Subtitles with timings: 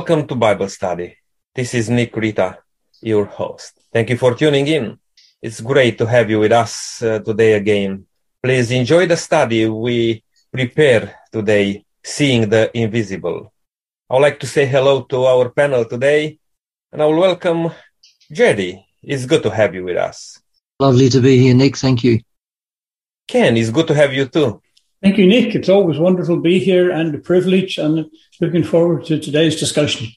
[0.00, 1.18] Welcome to Bible study.
[1.54, 2.56] This is Nick Rita,
[3.02, 3.78] your host.
[3.92, 4.98] Thank you for tuning in.
[5.42, 8.06] It's great to have you with us uh, today again.
[8.42, 13.52] Please enjoy the study we prepare today, Seeing the Invisible.
[14.08, 16.38] I would like to say hello to our panel today,
[16.90, 17.70] and I will welcome
[18.32, 18.86] Jerry.
[19.02, 20.40] It's good to have you with us.
[20.78, 21.76] Lovely to be here, Nick.
[21.76, 22.20] Thank you.
[23.28, 24.62] Ken, it's good to have you too.
[25.02, 25.54] Thank you, Nick.
[25.54, 30.08] It's always wonderful to be here and a privilege, and looking forward to today's discussion.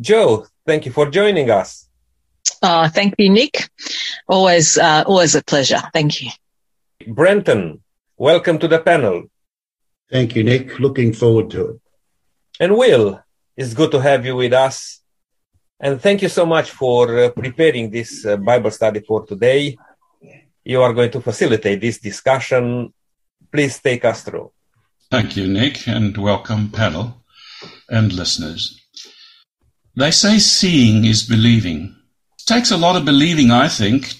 [0.00, 1.88] Joe, thank you for joining us.
[2.60, 3.70] Uh, thank you, Nick.
[4.28, 5.80] Always, uh, always a pleasure.
[5.92, 6.30] Thank you.
[7.06, 7.82] Brenton,
[8.16, 9.30] welcome to the panel.
[10.10, 10.80] Thank you, Nick.
[10.80, 11.80] Looking forward to it.
[12.58, 13.22] And Will,
[13.56, 15.00] it's good to have you with us.
[15.78, 19.76] And thank you so much for uh, preparing this uh, Bible study for today.
[20.64, 22.92] You are going to facilitate this discussion.
[23.52, 24.52] Please take us through.
[25.10, 27.22] Thank you, Nick, and welcome, panel
[27.88, 28.80] and listeners.
[29.94, 31.96] They say seeing is believing.
[32.38, 34.14] It takes a lot of believing, I think,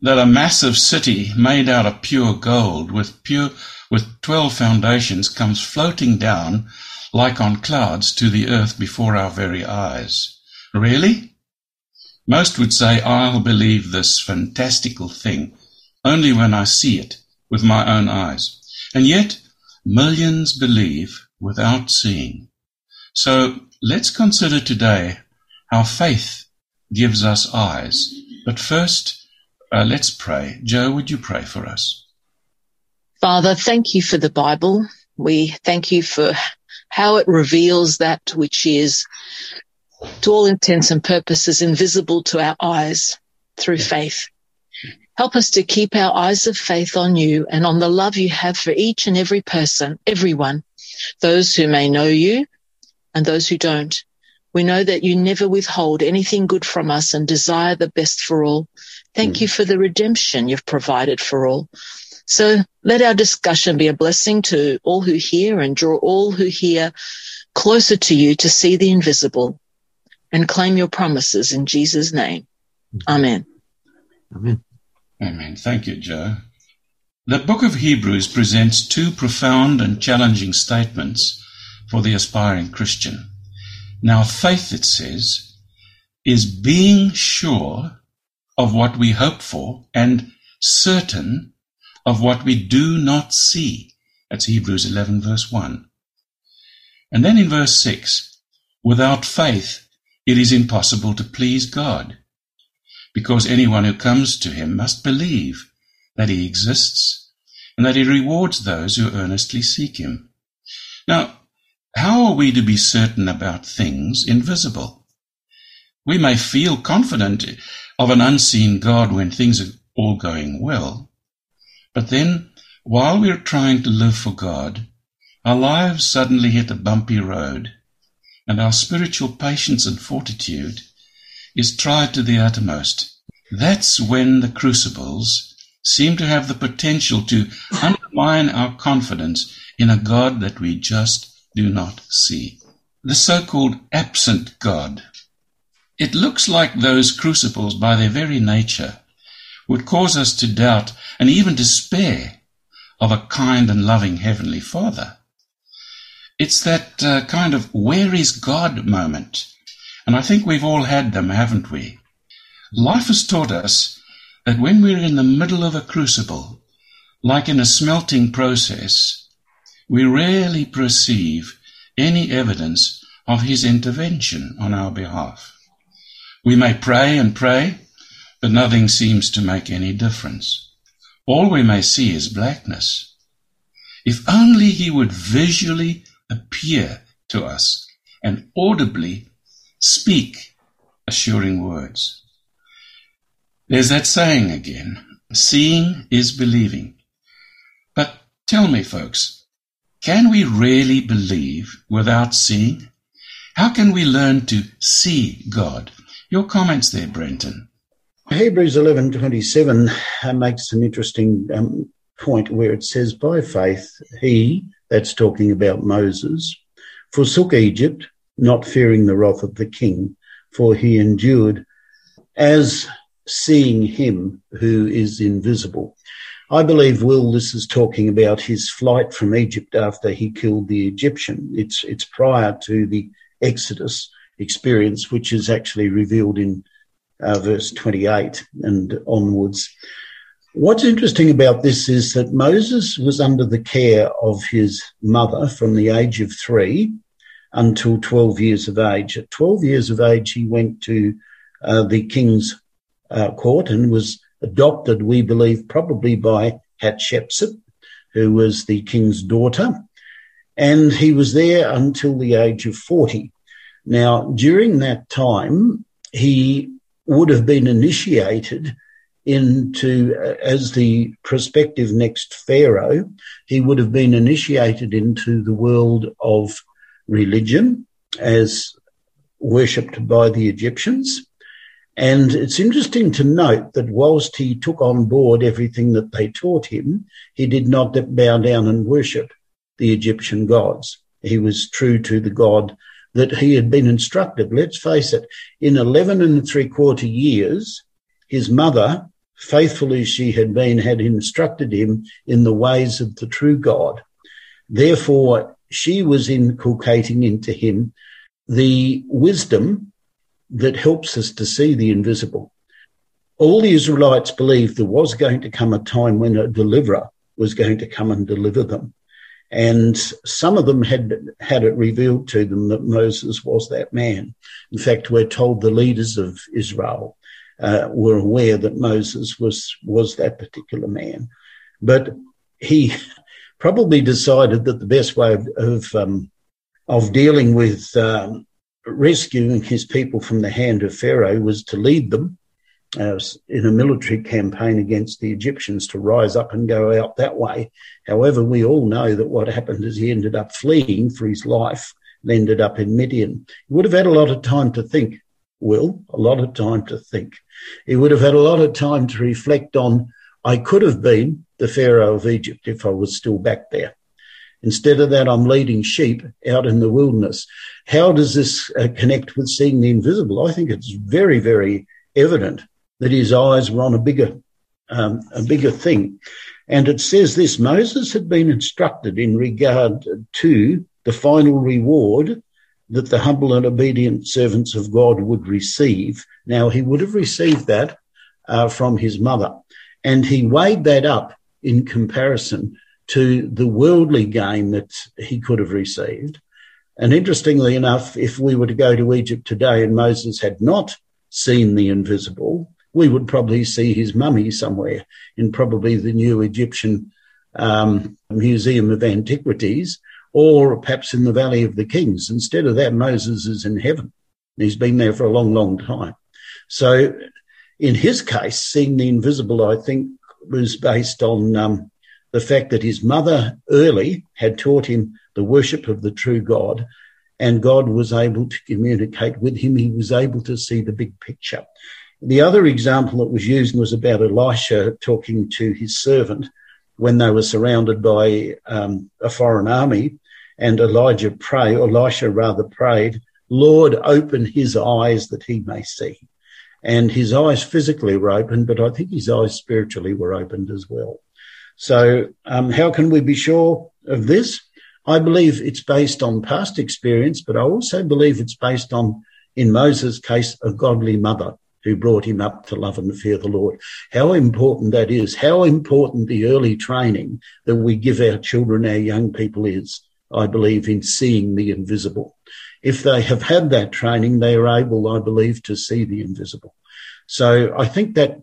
[0.00, 3.50] that a massive city made out of pure gold with pure
[3.90, 6.68] with twelve foundations comes floating down
[7.12, 10.40] like on clouds to the earth before our very eyes.
[10.72, 11.34] Really?
[12.26, 15.56] Most would say I'll believe this fantastical thing
[16.04, 17.18] only when I see it
[17.50, 18.59] with my own eyes.
[18.94, 19.40] And yet
[19.84, 22.48] millions believe without seeing.
[23.14, 25.18] So let's consider today
[25.70, 26.46] how faith
[26.92, 28.12] gives us eyes.
[28.44, 29.26] But first,
[29.72, 30.60] uh, let's pray.
[30.64, 32.06] Joe, would you pray for us?
[33.20, 34.86] Father, thank you for the Bible.
[35.16, 36.32] We thank you for
[36.88, 39.06] how it reveals that which is
[40.22, 43.18] to all intents and purposes invisible to our eyes
[43.56, 44.26] through faith.
[45.20, 48.30] Help us to keep our eyes of faith on you and on the love you
[48.30, 50.64] have for each and every person, everyone,
[51.20, 52.46] those who may know you
[53.12, 54.02] and those who don't.
[54.54, 58.42] We know that you never withhold anything good from us and desire the best for
[58.42, 58.66] all.
[59.14, 59.42] Thank mm.
[59.42, 61.68] you for the redemption you've provided for all.
[62.24, 66.46] So let our discussion be a blessing to all who hear and draw all who
[66.46, 66.92] hear
[67.54, 69.60] closer to you to see the invisible
[70.32, 72.46] and claim your promises in Jesus' name.
[73.06, 73.44] Amen.
[74.34, 74.64] Amen.
[75.22, 75.56] Amen.
[75.56, 76.36] Thank you, Joe.
[77.26, 81.44] The book of Hebrews presents two profound and challenging statements
[81.90, 83.28] for the aspiring Christian.
[84.02, 85.56] Now, faith, it says,
[86.24, 88.00] is being sure
[88.56, 91.52] of what we hope for and certain
[92.06, 93.92] of what we do not see.
[94.30, 95.86] That's Hebrews 11 verse 1.
[97.12, 98.38] And then in verse 6,
[98.82, 99.86] without faith,
[100.24, 102.18] it is impossible to please God,
[103.14, 105.70] because anyone who comes to him must believe
[106.16, 107.30] that he exists
[107.76, 110.30] and that he rewards those who earnestly seek him.
[111.08, 111.40] Now,
[111.96, 115.06] how are we to be certain about things invisible?
[116.06, 117.44] We may feel confident
[117.98, 121.10] of an unseen God when things are all going well,
[121.92, 122.52] but then,
[122.84, 124.86] while we're trying to live for God,
[125.44, 127.72] our lives suddenly hit a bumpy road
[128.46, 130.80] and our spiritual patience and fortitude
[131.56, 133.18] is tried to the uttermost.
[133.50, 137.46] That's when the crucibles seem to have the potential to
[137.82, 142.58] undermine our confidence in a God that we just do not see.
[143.02, 145.02] The so-called absent God.
[145.98, 149.00] It looks like those crucibles by their very nature
[149.68, 152.40] would cause us to doubt and even despair
[153.00, 155.16] of a kind and loving Heavenly Father.
[156.38, 159.46] It's that uh, kind of where is God moment.
[160.10, 162.00] And I think we've all had them, haven't we?
[162.72, 164.02] Life has taught us
[164.44, 166.64] that when we're in the middle of a crucible,
[167.22, 169.28] like in a smelting process,
[169.88, 171.56] we rarely perceive
[171.96, 175.56] any evidence of His intervention on our behalf.
[176.44, 177.78] We may pray and pray,
[178.40, 180.74] but nothing seems to make any difference.
[181.24, 183.14] All we may see is blackness.
[184.04, 187.86] If only He would visually appear to us
[188.24, 189.29] and audibly
[189.80, 190.56] speak
[191.06, 192.24] assuring words.
[193.68, 196.94] There's that saying again seeing is believing.
[197.94, 198.14] But
[198.46, 199.46] tell me, folks,
[200.02, 202.88] can we really believe without seeing?
[203.54, 205.92] How can we learn to see God?
[206.30, 207.68] Your comments there, Brenton.
[208.28, 209.90] Hebrews 11:27
[210.22, 211.88] uh, makes an interesting um,
[212.18, 213.90] point where it says, "By faith,
[214.20, 216.56] he that's talking about Moses,
[217.12, 218.06] forsook Egypt,
[218.40, 220.16] not fearing the wrath of the king,
[220.52, 221.64] for he endured
[222.36, 222.88] as
[223.26, 225.96] seeing him who is invisible.
[226.50, 230.88] I believe Will this is talking about his flight from Egypt after he killed the
[230.88, 231.52] Egyptian.
[231.54, 233.08] It's it's prior to the
[233.40, 236.64] Exodus experience, which is actually revealed in
[237.22, 239.70] uh, verse 28 and onwards.
[240.52, 245.76] What's interesting about this is that Moses was under the care of his mother from
[245.76, 246.92] the age of three
[247.52, 249.18] until 12 years of age.
[249.18, 251.14] At 12 years of age, he went to
[251.62, 252.60] uh, the king's
[253.10, 257.60] uh, court and was adopted, we believe, probably by Hatshepsut,
[258.12, 259.82] who was the king's daughter.
[260.56, 263.32] And he was there until the age of 40.
[263.86, 266.74] Now, during that time, he
[267.06, 268.76] would have been initiated
[269.26, 273.10] into, uh, as the prospective next pharaoh,
[273.46, 276.62] he would have been initiated into the world of
[277.10, 277.86] religion
[278.18, 278.72] as
[279.40, 281.26] worshipped by the Egyptians.
[281.96, 286.66] And it's interesting to note that whilst he took on board everything that they taught
[286.66, 289.32] him, he did not bow down and worship
[289.76, 290.98] the Egyptian gods.
[291.20, 292.76] He was true to the God
[293.12, 294.52] that he had been instructed.
[294.52, 295.26] Let's face it,
[295.60, 297.82] in 11 and three quarter years,
[298.28, 303.26] his mother, faithful as she had been, had instructed him in the ways of the
[303.26, 304.00] true God.
[304.68, 307.92] Therefore, she was inculcating into him
[308.48, 309.92] the wisdom
[310.50, 312.52] that helps us to see the invisible.
[313.38, 317.54] All the Israelites believed there was going to come a time when a deliverer was
[317.54, 318.92] going to come and deliver them.
[319.50, 324.34] And some of them had had it revealed to them that Moses was that man.
[324.70, 327.16] In fact, we're told the leaders of Israel
[327.60, 331.28] uh, were aware that Moses was was that particular man,
[331.82, 332.14] but
[332.58, 332.92] he
[333.60, 336.30] probably decided that the best way of of, um,
[336.88, 338.46] of dealing with um,
[338.86, 342.38] rescuing his people from the hand of Pharaoh was to lead them
[342.98, 347.36] uh, in a military campaign against the Egyptians to rise up and go out that
[347.36, 347.70] way.
[348.06, 351.92] However, we all know that what happened is he ended up fleeing for his life
[352.22, 353.46] and ended up in Midian.
[353.68, 355.20] He would have had a lot of time to think,
[355.60, 357.34] Will, a lot of time to think.
[357.86, 361.44] He would have had a lot of time to reflect on, I could have been
[361.60, 363.94] the Pharaoh of Egypt if I was still back there.
[364.62, 367.46] Instead of that, I'm leading sheep out in the wilderness.
[367.86, 370.46] How does this uh, connect with seeing the invisible?
[370.46, 372.62] I think it's very, very evident
[372.98, 374.38] that his eyes were on a bigger,
[374.90, 376.18] um, a bigger thing.
[376.68, 382.42] And it says this, Moses had been instructed in regard to the final reward
[382.90, 386.26] that the humble and obedient servants of God would receive.
[386.44, 387.98] Now he would have received that
[388.46, 389.54] uh, from his mother
[390.04, 392.76] and he weighed that up in comparison
[393.08, 396.40] to the worldly gain that he could have received.
[396.96, 400.94] And interestingly enough, if we were to go to Egypt today and Moses had not
[401.30, 407.12] seen the invisible, we would probably see his mummy somewhere in probably the new Egyptian
[407.54, 409.98] um, Museum of Antiquities
[410.32, 412.30] or perhaps in the Valley of the Kings.
[412.30, 414.12] Instead of that, Moses is in heaven.
[414.56, 416.14] He's been there for a long, long time.
[416.68, 417.12] So
[417.78, 420.10] in his case, seeing the invisible, I think,
[420.48, 421.90] was based on um,
[422.32, 426.86] the fact that his mother early had taught him the worship of the true God
[427.40, 429.74] and God was able to communicate with him.
[429.74, 431.64] He was able to see the big picture.
[432.20, 436.48] The other example that was used was about Elisha talking to his servant
[436.96, 440.18] when they were surrounded by um, a foreign army,
[440.58, 446.18] and Elijah prayed, Elisha rather prayed, Lord, open his eyes that he may see.
[446.82, 450.86] And his eyes physically were opened, but I think his eyes spiritually were opened as
[450.88, 451.20] well.
[451.76, 454.60] So, um, how can we be sure of this?
[455.06, 459.22] I believe it's based on past experience, but I also believe it's based on,
[459.56, 463.48] in Moses' case, a godly mother who brought him up to love and fear the
[463.48, 463.80] Lord.
[464.12, 468.96] How important that is, how important the early training that we give our children, our
[468.96, 472.36] young people is, I believe, in seeing the invisible.
[472.82, 476.74] If they have had that training, they are able, I believe, to see the invisible.
[477.26, 478.40] So I think that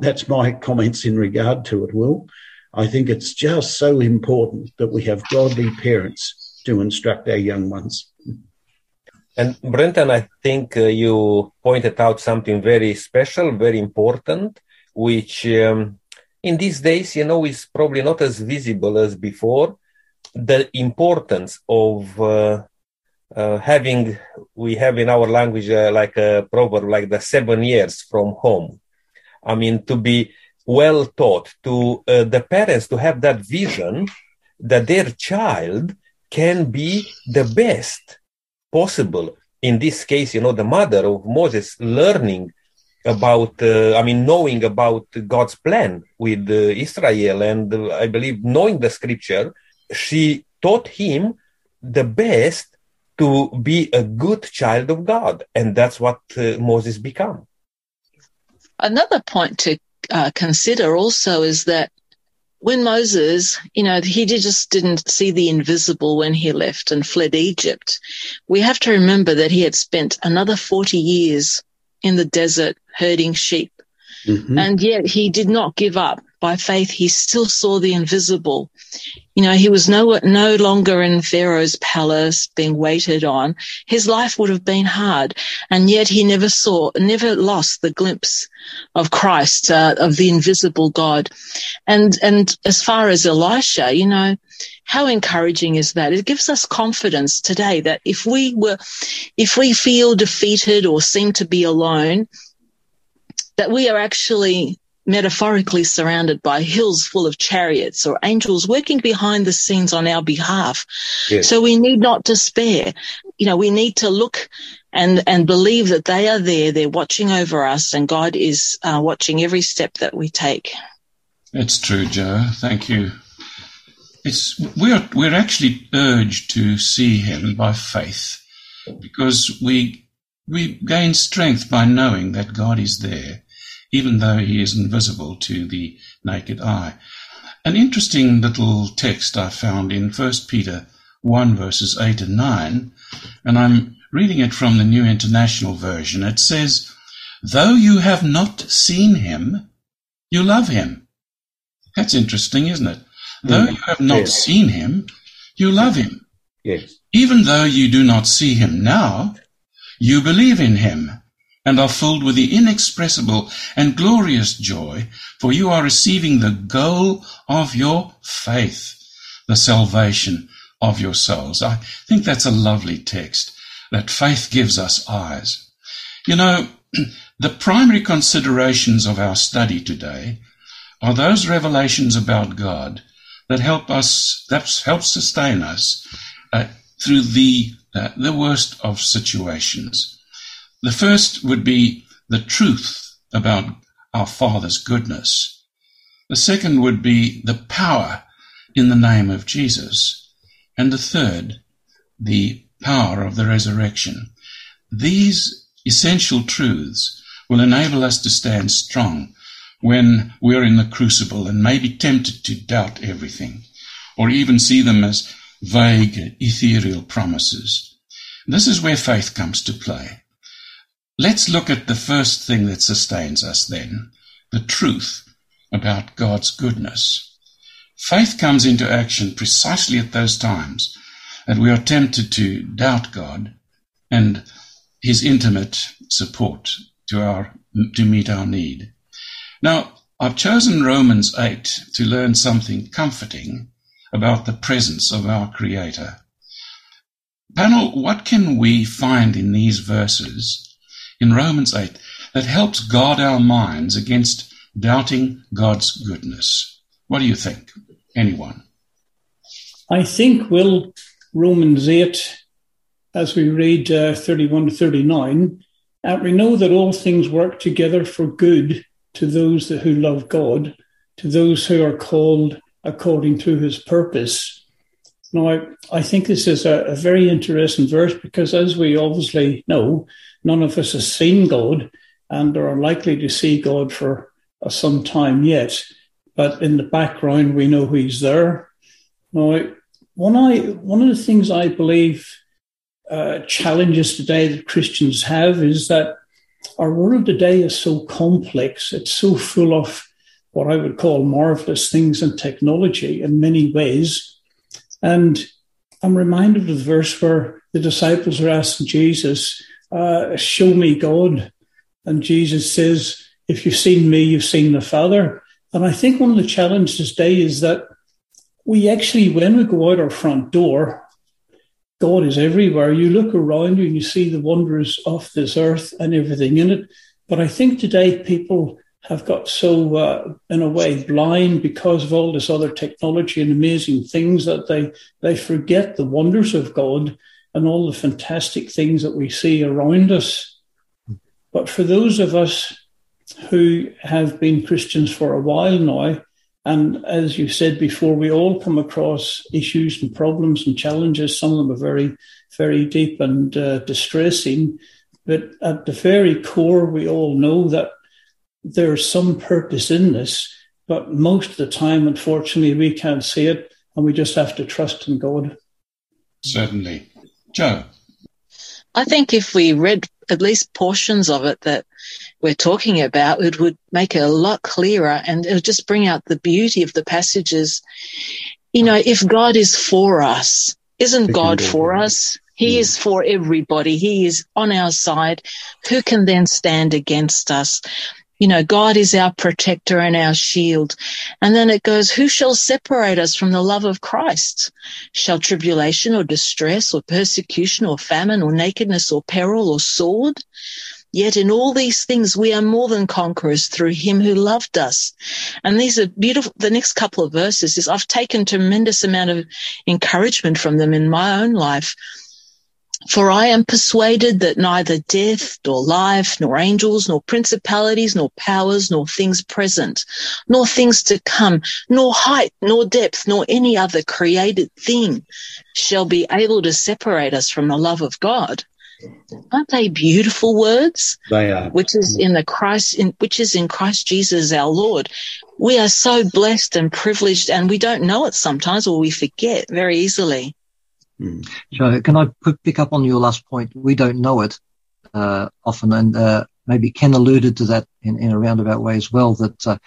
[0.00, 2.26] that's my comments in regard to it, Will.
[2.74, 7.70] I think it's just so important that we have godly parents to instruct our young
[7.70, 8.12] ones.
[9.36, 14.60] And Brenton, I think uh, you pointed out something very special, very important,
[14.94, 16.00] which um,
[16.42, 19.78] in these days, you know, is probably not as visible as before.
[20.34, 22.64] The importance of uh,
[23.34, 24.18] uh, having,
[24.54, 28.80] we have in our language uh, like a proverb, like the seven years from home.
[29.44, 30.32] I mean, to be
[30.66, 34.06] well taught, to uh, the parents to have that vision
[34.60, 35.94] that their child
[36.30, 38.18] can be the best
[38.70, 39.36] possible.
[39.62, 42.52] In this case, you know, the mother of Moses learning
[43.04, 48.44] about, uh, I mean, knowing about God's plan with uh, Israel and uh, I believe
[48.44, 49.54] knowing the scripture,
[49.92, 51.34] she taught him
[51.82, 52.67] the best
[53.18, 55.44] to be a good child of God.
[55.54, 57.46] And that's what uh, Moses became.
[58.78, 59.78] Another point to
[60.10, 61.90] uh, consider also is that
[62.60, 67.34] when Moses, you know, he just didn't see the invisible when he left and fled
[67.34, 68.00] Egypt.
[68.48, 71.62] We have to remember that he had spent another 40 years
[72.02, 73.72] in the desert herding sheep.
[74.26, 74.58] Mm-hmm.
[74.58, 76.20] And yet he did not give up.
[76.40, 78.70] By faith, he still saw the invisible.
[79.34, 83.54] You know, he was no, no longer in Pharaoh's palace being waited on.
[83.86, 85.34] His life would have been hard.
[85.70, 88.48] And yet he never saw, never lost the glimpse
[88.94, 91.30] of Christ, uh, of the invisible God.
[91.86, 94.36] And, and as far as Elisha, you know,
[94.84, 96.12] how encouraging is that?
[96.12, 98.78] It gives us confidence today that if we were,
[99.36, 102.26] if we feel defeated or seem to be alone,
[103.56, 104.78] that we are actually
[105.08, 110.22] metaphorically surrounded by hills full of chariots or angels working behind the scenes on our
[110.22, 110.84] behalf.
[111.30, 111.48] Yes.
[111.48, 112.92] So we need not despair.
[113.38, 114.50] You know, we need to look
[114.92, 116.72] and, and believe that they are there.
[116.72, 120.72] They're watching over us and God is uh, watching every step that we take.
[121.54, 122.44] It's true, Joe.
[122.56, 123.12] Thank you.
[124.24, 128.44] It's, we're, we're actually urged to see him by faith
[129.00, 130.06] because we,
[130.46, 133.44] we gain strength by knowing that God is there
[133.92, 136.94] even though he is invisible to the naked eye.
[137.64, 140.86] An interesting little text I found in 1 Peter
[141.22, 142.92] 1 verses 8 and 9,
[143.44, 146.22] and I'm reading it from the New International Version.
[146.22, 146.92] It says,
[147.42, 149.70] Though you have not seen him,
[150.30, 151.08] you love him.
[151.96, 152.98] That's interesting, isn't it?
[153.42, 154.34] Though mm, you have not yes.
[154.34, 155.06] seen him,
[155.56, 156.26] you love him.
[156.64, 156.94] Yes.
[157.12, 159.34] Even though you do not see him now,
[159.98, 161.10] you believe in him
[161.64, 165.06] and are filled with the inexpressible and glorious joy,
[165.38, 168.94] for you are receiving the goal of your faith,
[169.46, 170.48] the salvation
[170.80, 171.62] of your souls.
[171.62, 173.52] I think that's a lovely text,
[173.90, 175.68] that faith gives us eyes.
[176.26, 176.68] You know,
[177.38, 180.38] the primary considerations of our study today
[181.02, 183.02] are those revelations about God
[183.48, 186.06] that help us, that help sustain us
[186.52, 186.66] uh,
[187.02, 190.17] through the, uh, the worst of situations.
[190.82, 193.74] The first would be the truth about
[194.14, 195.64] our Father's goodness.
[196.28, 198.22] The second would be the power
[198.74, 200.32] in the name of Jesus.
[200.76, 201.60] And the third,
[202.20, 204.30] the power of the resurrection.
[204.92, 209.34] These essential truths will enable us to stand strong
[209.80, 213.62] when we're in the crucible and may be tempted to doubt everything
[214.16, 215.32] or even see them as
[215.62, 217.96] vague, ethereal promises.
[218.46, 220.22] This is where faith comes to play.
[221.20, 224.12] Let's look at the first thing that sustains us then,
[224.52, 225.28] the truth
[225.72, 227.36] about God's goodness.
[227.96, 230.96] Faith comes into action precisely at those times
[231.48, 233.54] that we are tempted to doubt God
[234.08, 234.44] and
[235.02, 236.70] his intimate support
[237.08, 237.52] to our,
[237.96, 238.92] to meet our need.
[239.60, 243.70] Now, I've chosen Romans 8 to learn something comforting
[244.12, 246.18] about the presence of our Creator.
[247.56, 250.67] Panel, what can we find in these verses
[251.20, 251.98] in Romans 8
[252.34, 256.82] that helps guard our minds against doubting God's goodness.
[257.08, 257.70] What do you think?
[258.16, 258.64] Anyone?
[259.90, 260.92] I think, Will,
[261.34, 262.38] Romans 8,
[263.14, 265.64] as we read uh, 31 to 39,
[266.04, 268.84] uh, we know that all things work together for good
[269.14, 270.76] to those that, who love God,
[271.16, 274.64] to those who are called according to his purpose.
[275.32, 275.60] Now, I,
[275.92, 280.06] I think this is a, a very interesting verse because, as we obviously know,
[280.44, 281.90] None of us has seen God
[282.30, 285.82] and are likely to see God for uh, some time yet.
[286.36, 288.68] But in the background, we know He's there.
[289.32, 289.60] Now,
[290.14, 292.28] one, I, one of the things I believe
[293.10, 296.16] uh, challenges today that Christians have is that
[296.78, 298.92] our world today is so complex.
[298.92, 300.06] It's so full of
[300.52, 304.38] what I would call marvelous things and technology in many ways.
[305.02, 305.38] And
[306.02, 311.52] I'm reminded of the verse where the disciples are asking Jesus, uh, show me God.
[312.04, 315.42] And Jesus says, if you've seen me, you've seen the Father.
[315.72, 317.86] And I think one of the challenges today is that
[318.64, 321.06] we actually, when we go out our front door,
[322.00, 322.92] God is everywhere.
[322.92, 326.70] You look around you and you see the wonders of this earth and everything in
[326.70, 326.88] it.
[327.28, 332.12] But I think today people have got so, uh, in a way, blind because of
[332.12, 334.92] all this other technology and amazing things that they,
[335.22, 337.16] they forget the wonders of God
[337.58, 340.58] and all the fantastic things that we see around us.
[341.52, 342.78] But for those of us
[343.50, 346.22] who have been Christians for a while now,
[346.68, 351.38] And as you said before, we all come across issues and problems and challenges.
[351.38, 352.14] Some of them are very,
[352.58, 354.78] very deep and uh, distressing.
[355.24, 357.92] But at the very core, we all know that
[358.64, 360.54] there's some purpose in this.
[360.86, 364.66] But most of the time, unfortunately, we can't see it and we just have to
[364.66, 365.56] trust in God.
[366.44, 367.07] Certainly.
[367.52, 367.84] Joe.
[368.94, 371.86] I think if we read at least portions of it that
[372.40, 376.06] we're talking about, it would make it a lot clearer and it would just bring
[376.06, 377.82] out the beauty of the passages.
[378.72, 382.38] You know, if God is for us, isn't God for us?
[382.54, 382.80] He mm.
[382.80, 383.98] is for everybody.
[383.98, 385.42] He is on our side.
[385.88, 387.80] Who can then stand against us?
[388.38, 390.94] You know, God is our protector and our shield.
[391.42, 394.70] And then it goes, who shall separate us from the love of Christ?
[395.12, 400.36] Shall tribulation or distress or persecution or famine or nakedness or peril or sword?
[401.10, 405.14] Yet in all these things, we are more than conquerors through him who loved us.
[405.64, 406.52] And these are beautiful.
[406.58, 409.46] The next couple of verses is I've taken tremendous amount of
[409.86, 411.96] encouragement from them in my own life
[413.08, 418.90] for I am persuaded that neither death, nor life, nor angels, nor principalities, nor powers,
[418.90, 420.04] nor things present,
[420.48, 425.24] nor things to come, nor height, nor depth, nor any other created thing
[425.74, 428.64] shall be able to separate us from the love of God.
[429.52, 431.18] Aren't they beautiful words?
[431.30, 431.70] They are.
[431.70, 435.08] Which is in the Christ, in, which is in Christ Jesus our Lord.
[435.58, 439.66] We are so blessed and privileged and we don't know it sometimes or we forget
[439.70, 440.54] very easily.
[441.20, 441.48] Mm.
[441.74, 442.28] So can I
[442.64, 443.72] pick up on your last point?
[443.74, 444.58] We don't know it
[445.12, 449.10] uh, often, and uh, maybe Ken alluded to that in, in, a roundabout way as
[449.10, 449.34] well.
[449.34, 449.78] That uh,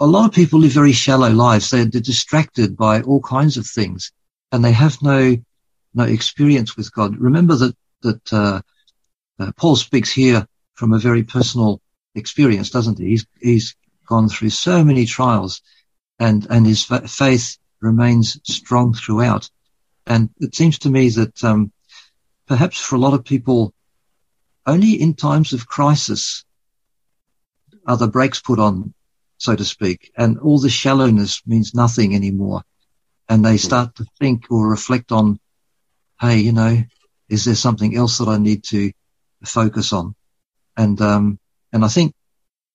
[0.00, 1.70] a lot of people live very shallow lives.
[1.70, 4.10] They're, they're, distracted by all kinds of things,
[4.50, 5.36] and they have no
[5.94, 7.16] no experience with God.
[7.16, 8.60] Remember that that uh,
[9.38, 11.80] uh, Paul speaks here from a very personal
[12.14, 13.10] experience, doesn't he?
[13.10, 15.62] He's he's gone through so many trials,
[16.18, 19.48] and and his faith remains strong throughout.
[20.10, 21.70] And it seems to me that um,
[22.48, 23.72] perhaps for a lot of people,
[24.66, 26.44] only in times of crisis
[27.86, 28.92] are the brakes put on,
[29.38, 32.62] so to speak, and all the shallowness means nothing anymore.
[33.28, 35.38] And they start to think or reflect on,
[36.20, 36.82] hey, you know,
[37.28, 38.90] is there something else that I need to
[39.44, 40.16] focus on?
[40.76, 41.38] And um,
[41.72, 42.14] and I think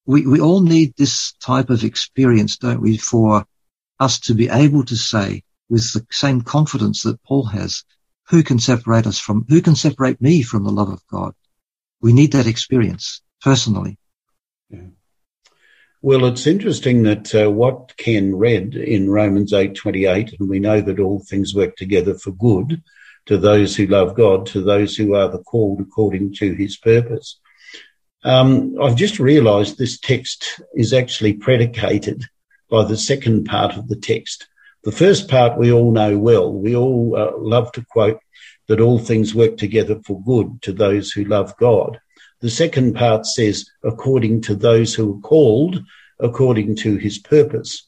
[0.05, 3.45] we we all need this type of experience, don't we, for
[3.99, 7.83] us to be able to say, with the same confidence that Paul has,
[8.29, 11.33] who can separate us from, who can separate me from the love of God?
[12.01, 13.97] We need that experience personally.
[14.69, 14.87] Yeah.
[16.01, 20.99] Well, it's interesting that uh, what Ken read in Romans 8:28, and we know that
[20.99, 22.83] all things work together for good
[23.25, 27.39] to those who love God, to those who are the called according to His purpose.
[28.23, 32.23] Um, I've just realised this text is actually predicated
[32.69, 34.47] by the second part of the text,
[34.85, 36.53] the first part we all know well.
[36.53, 38.19] We all uh, love to quote
[38.67, 41.99] that all things work together for good to those who love God.
[42.41, 45.83] The second part says, according to those who are called
[46.19, 47.87] according to his purpose.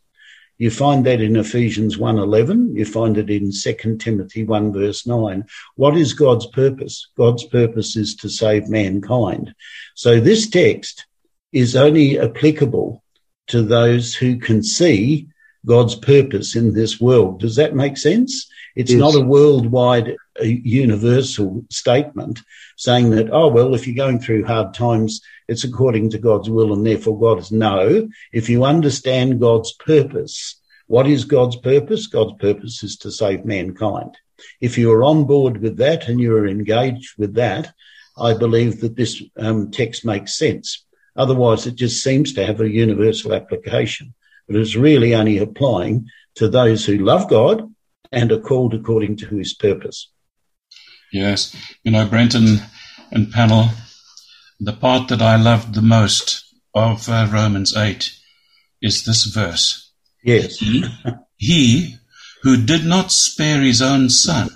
[0.58, 5.46] You find that in Ephesians 1:11, you find it in 2 Timothy 1 verse 9.
[5.76, 7.08] What is God's purpose?
[7.16, 9.54] God's purpose is to save mankind.
[9.94, 11.06] So this text
[11.54, 13.04] is only applicable
[13.48, 15.28] to those who can see
[15.68, 17.42] God's purpose in this world.
[17.42, 18.50] Does that make sense?
[18.76, 19.00] It's yes.
[19.00, 22.42] not a worldwide, uh, universal statement
[22.78, 26.74] saying that, oh, well, if you're going through hard times, it's according to God's will
[26.74, 28.08] and therefore God is no.
[28.32, 32.08] If you understand God's purpose, what is God's purpose?
[32.08, 34.16] God's purpose is to save mankind.
[34.62, 37.74] If you are on board with that and you are engaged with that,
[38.18, 40.86] I believe that this um, text makes sense.
[41.16, 44.14] Otherwise, it just seems to have a universal application
[44.48, 47.74] but it's really only applying to those who love God
[48.12, 50.10] and are called according to his purpose.
[51.12, 51.56] Yes.
[51.84, 52.58] You know, Brenton
[53.12, 53.70] and panel,
[54.60, 58.12] the part that I loved the most of uh, Romans 8
[58.82, 59.92] is this verse.
[60.24, 60.58] Yes.
[60.58, 60.84] He,
[61.38, 61.96] he
[62.44, 64.50] who did not spare his own son,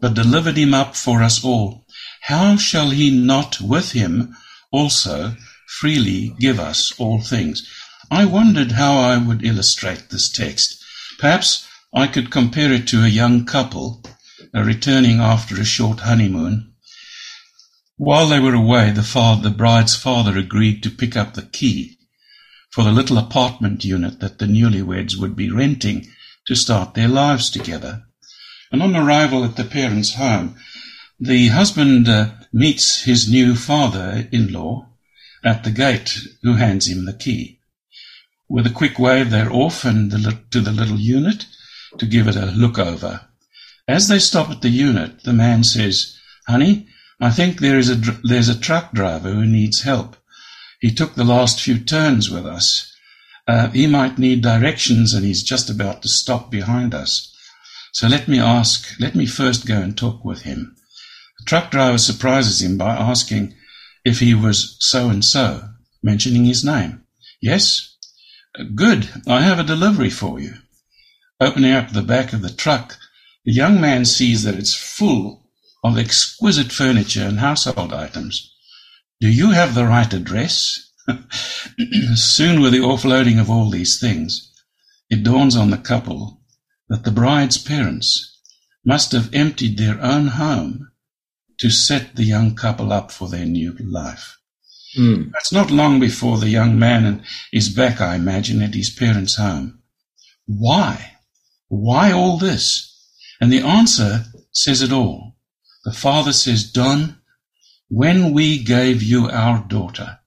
[0.00, 1.84] but delivered him up for us all,
[2.22, 4.34] how shall he not with him
[4.72, 5.34] also
[5.66, 7.68] freely give us all things?
[8.14, 10.80] I wondered how I would illustrate this text.
[11.18, 14.04] Perhaps I could compare it to a young couple
[14.52, 16.74] returning after a short honeymoon.
[17.96, 21.98] While they were away, the, father, the bride's father agreed to pick up the key
[22.70, 26.06] for the little apartment unit that the newlyweds would be renting
[26.46, 28.04] to start their lives together.
[28.70, 30.54] And on arrival at the parents' home,
[31.18, 34.88] the husband uh, meets his new father-in-law
[35.42, 37.58] at the gate, who hands him the key.
[38.54, 41.46] With a quick wave, they're off and to the little unit
[41.98, 43.22] to give it a look over.
[43.88, 46.86] As they stop at the unit, the man says, Honey,
[47.20, 50.16] I think there is a, there's a truck driver who needs help.
[50.80, 52.94] He took the last few turns with us.
[53.48, 57.36] Uh, he might need directions and he's just about to stop behind us.
[57.92, 60.76] So let me ask, let me first go and talk with him.
[61.40, 63.56] The truck driver surprises him by asking
[64.04, 65.70] if he was so and so,
[66.04, 67.02] mentioning his name.
[67.42, 67.90] Yes?
[68.74, 69.08] Good.
[69.26, 70.54] I have a delivery for you.
[71.40, 72.96] Opening up the back of the truck,
[73.44, 75.50] the young man sees that it's full
[75.82, 78.54] of exquisite furniture and household items.
[79.20, 80.92] Do you have the right address?
[82.14, 84.52] Soon, with the offloading of all these things,
[85.10, 86.40] it dawns on the couple
[86.88, 88.40] that the bride's parents
[88.84, 90.92] must have emptied their own home
[91.58, 94.38] to set the young couple up for their new life.
[94.96, 95.32] Mm.
[95.32, 99.82] That's not long before the young man is back, I imagine, at his parents' home.
[100.46, 101.16] Why?
[101.68, 102.90] Why all this?
[103.40, 105.36] And the answer says it all.
[105.84, 107.20] The father says, Don,
[107.88, 110.18] when we gave you our daughter,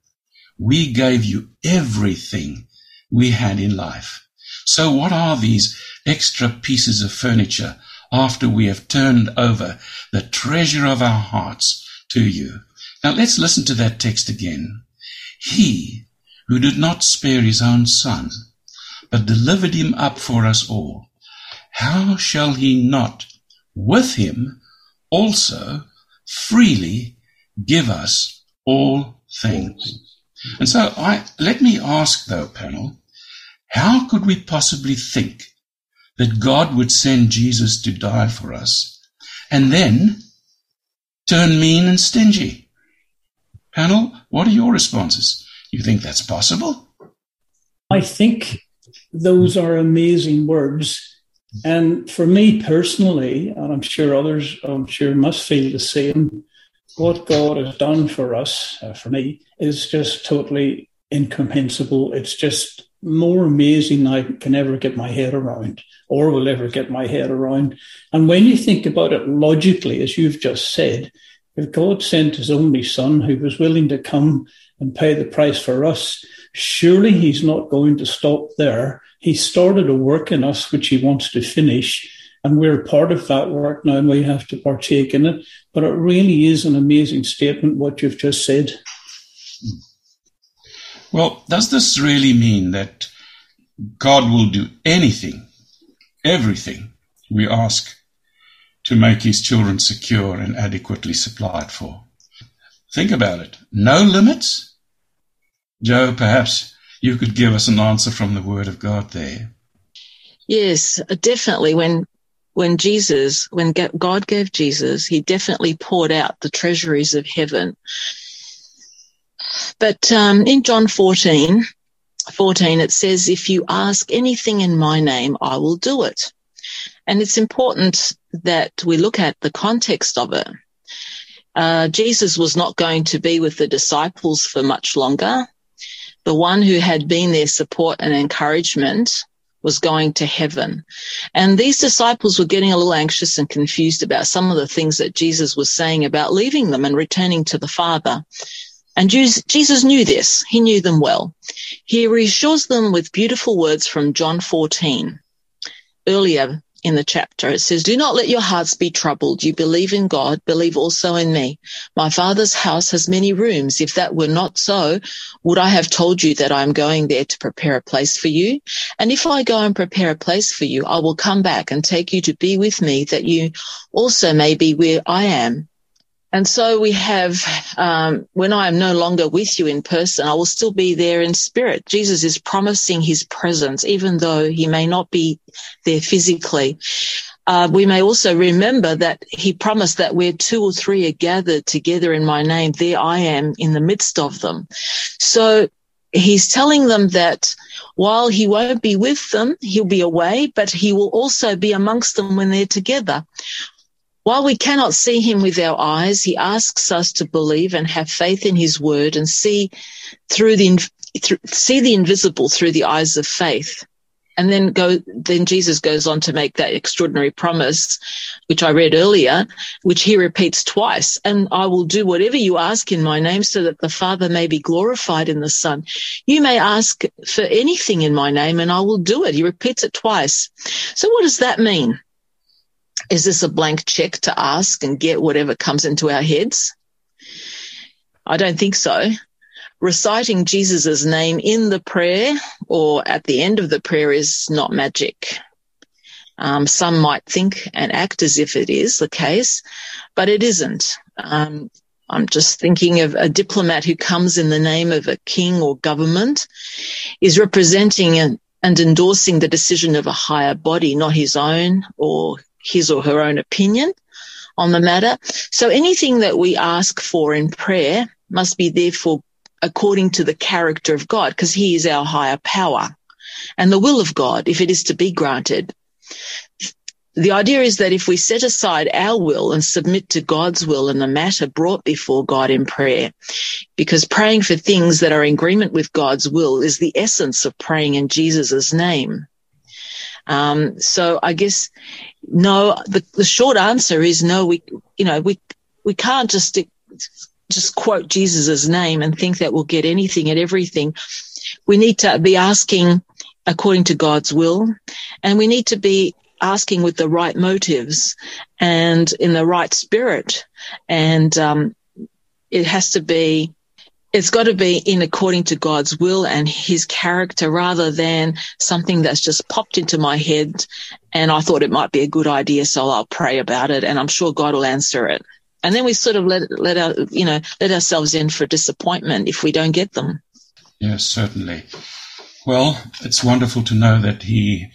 [0.60, 2.68] we gave you everything
[3.12, 4.28] we had in life.
[4.66, 7.80] So what are these extra pieces of furniture
[8.12, 9.80] after we have turned over
[10.12, 12.62] the treasure of our hearts to you?
[13.08, 14.84] Now let's listen to that text again.
[15.40, 16.08] He
[16.50, 18.32] who did not spare his own son,
[19.10, 21.06] but delivered him up for us all,
[21.72, 23.26] how shall he not
[23.74, 24.60] with him
[25.10, 25.86] also
[26.26, 27.16] freely
[27.66, 30.20] give us all things?
[30.60, 32.98] And so I, let me ask though, panel,
[33.70, 35.44] how could we possibly think
[36.18, 39.00] that God would send Jesus to die for us
[39.50, 40.24] and then
[41.26, 42.67] turn mean and stingy?
[43.78, 45.48] Panel, what are your responses?
[45.72, 46.88] You think that's possible?
[47.92, 48.64] I think
[49.14, 51.22] those are amazing words.
[51.64, 56.44] And for me personally, and I'm sure others, I'm sure must feel the same,
[56.98, 62.14] what God has done for us, uh, for me, is just totally incomprehensible.
[62.14, 66.68] It's just more amazing than I can ever get my head around or will ever
[66.68, 67.78] get my head around.
[68.12, 71.12] And when you think about it logically, as you've just said,
[71.58, 74.46] if God sent his only son who was willing to come
[74.80, 79.02] and pay the price for us, surely he's not going to stop there.
[79.20, 82.14] He started a work in us which he wants to finish.
[82.44, 85.46] And we're part of that work now and we have to partake in it.
[85.74, 88.72] But it really is an amazing statement, what you've just said.
[91.12, 93.10] Well, does this really mean that
[93.98, 95.48] God will do anything,
[96.24, 96.94] everything
[97.32, 97.97] we ask
[98.88, 102.06] to make his children secure and adequately supplied for.
[102.94, 103.58] Think about it.
[103.70, 104.76] No limits?
[105.84, 109.52] Joe, perhaps you could give us an answer from the word of God there.
[110.48, 111.76] Yes, definitely.
[111.76, 112.06] When
[112.54, 117.76] when Jesus, when God gave Jesus, he definitely poured out the treasuries of heaven.
[119.80, 121.64] But um, in John 14,
[122.32, 126.34] 14, it says, if you ask anything in my name, I will do it.
[127.06, 128.14] And it's important
[128.44, 130.48] that we look at the context of it.
[131.56, 135.48] Uh, Jesus was not going to be with the disciples for much longer.
[136.24, 139.24] The one who had been their support and encouragement
[139.64, 140.86] was going to heaven.
[141.34, 144.98] And these disciples were getting a little anxious and confused about some of the things
[144.98, 148.24] that Jesus was saying about leaving them and returning to the Father.
[148.96, 150.44] And Jesus knew this.
[150.48, 151.36] He knew them well.
[151.86, 155.20] He reassures them with beautiful words from John 14.
[156.08, 157.50] Earlier, in the chapter.
[157.50, 159.44] It says, do not let your hearts be troubled.
[159.44, 161.60] You believe in God, believe also in me.
[161.96, 163.82] My father's house has many rooms.
[163.82, 165.00] If that were not so,
[165.44, 168.30] would I have told you that I am going there to prepare a place for
[168.30, 168.60] you?
[168.98, 171.84] And if I go and prepare a place for you, I will come back and
[171.84, 173.52] take you to be with me that you
[173.92, 175.68] also may be where I am.
[176.34, 177.42] And so we have,
[177.78, 181.22] um, when I am no longer with you in person, I will still be there
[181.22, 181.86] in spirit.
[181.86, 185.40] Jesus is promising his presence, even though he may not be
[185.86, 186.80] there physically.
[187.48, 191.66] Uh, we may also remember that he promised that where two or three are gathered
[191.66, 194.68] together in my name, there I am in the midst of them.
[195.20, 195.70] So
[196.12, 197.56] he's telling them that
[197.96, 202.18] while he won't be with them, he'll be away, but he will also be amongst
[202.18, 203.26] them when they're together.
[204.28, 208.10] While we cannot see him with our eyes, he asks us to believe and have
[208.10, 209.72] faith in his word and see
[210.28, 210.90] through the,
[211.46, 213.86] see the invisible through the eyes of faith.
[214.38, 218.00] and then go, then Jesus goes on to make that extraordinary promise,
[218.48, 219.46] which I read earlier,
[219.84, 221.18] which he repeats twice.
[221.24, 224.48] And I will do whatever you ask in my name so that the Father may
[224.48, 225.86] be glorified in the Son.
[226.26, 229.36] You may ask for anything in my name and I will do it.
[229.36, 230.50] He repeats it twice.
[230.96, 232.02] So what does that mean?
[233.10, 236.76] Is this a blank check to ask and get whatever comes into our heads?
[238.26, 239.12] I don't think so
[239.80, 242.36] reciting Jesus' name in the prayer
[242.68, 245.40] or at the end of the prayer is not magic.
[246.38, 249.64] Um, some might think and act as if it is the case,
[250.16, 250.98] but it isn't.
[251.18, 251.70] Um,
[252.10, 255.78] I'm just thinking of a diplomat who comes in the name of a king or
[255.78, 256.48] government
[257.20, 262.38] is representing and, and endorsing the decision of a higher body, not his own or
[262.68, 263.94] his or her own opinion
[264.58, 265.18] on the matter.
[265.24, 269.22] So anything that we ask for in prayer must be therefore
[269.62, 272.96] according to the character of God, because he is our higher power
[273.58, 275.74] and the will of God, if it is to be granted.
[277.16, 280.90] The idea is that if we set aside our will and submit to God's will
[280.90, 283.12] in the matter brought before God in prayer,
[283.76, 287.58] because praying for things that are in agreement with God's will is the essence of
[287.58, 289.26] praying in Jesus' name.
[290.28, 291.70] Um, so I guess
[292.28, 294.62] no, the, the short answer is no, we,
[294.98, 295.40] you know, we,
[295.84, 296.60] we can't just
[297.50, 300.96] just quote Jesus's name and think that we'll get anything and everything.
[301.66, 303.02] We need to be asking
[303.46, 304.68] according to God's will
[305.24, 308.16] and we need to be asking with the right motives
[308.60, 310.46] and in the right spirit.
[310.90, 311.76] And, um,
[312.52, 313.54] it has to be,
[314.14, 319.02] it's got to be in according to God's will and his character rather than something
[319.02, 320.66] that's just popped into my head.
[321.14, 322.66] And I thought it might be a good idea.
[322.66, 325.26] So I'll pray about it and I'm sure God will answer it
[325.64, 329.28] and then we sort of let let our you know let ourselves in for disappointment
[329.28, 330.22] if we don't get them.
[330.80, 331.64] Yes, certainly.
[332.46, 334.68] Well, it's wonderful to know that he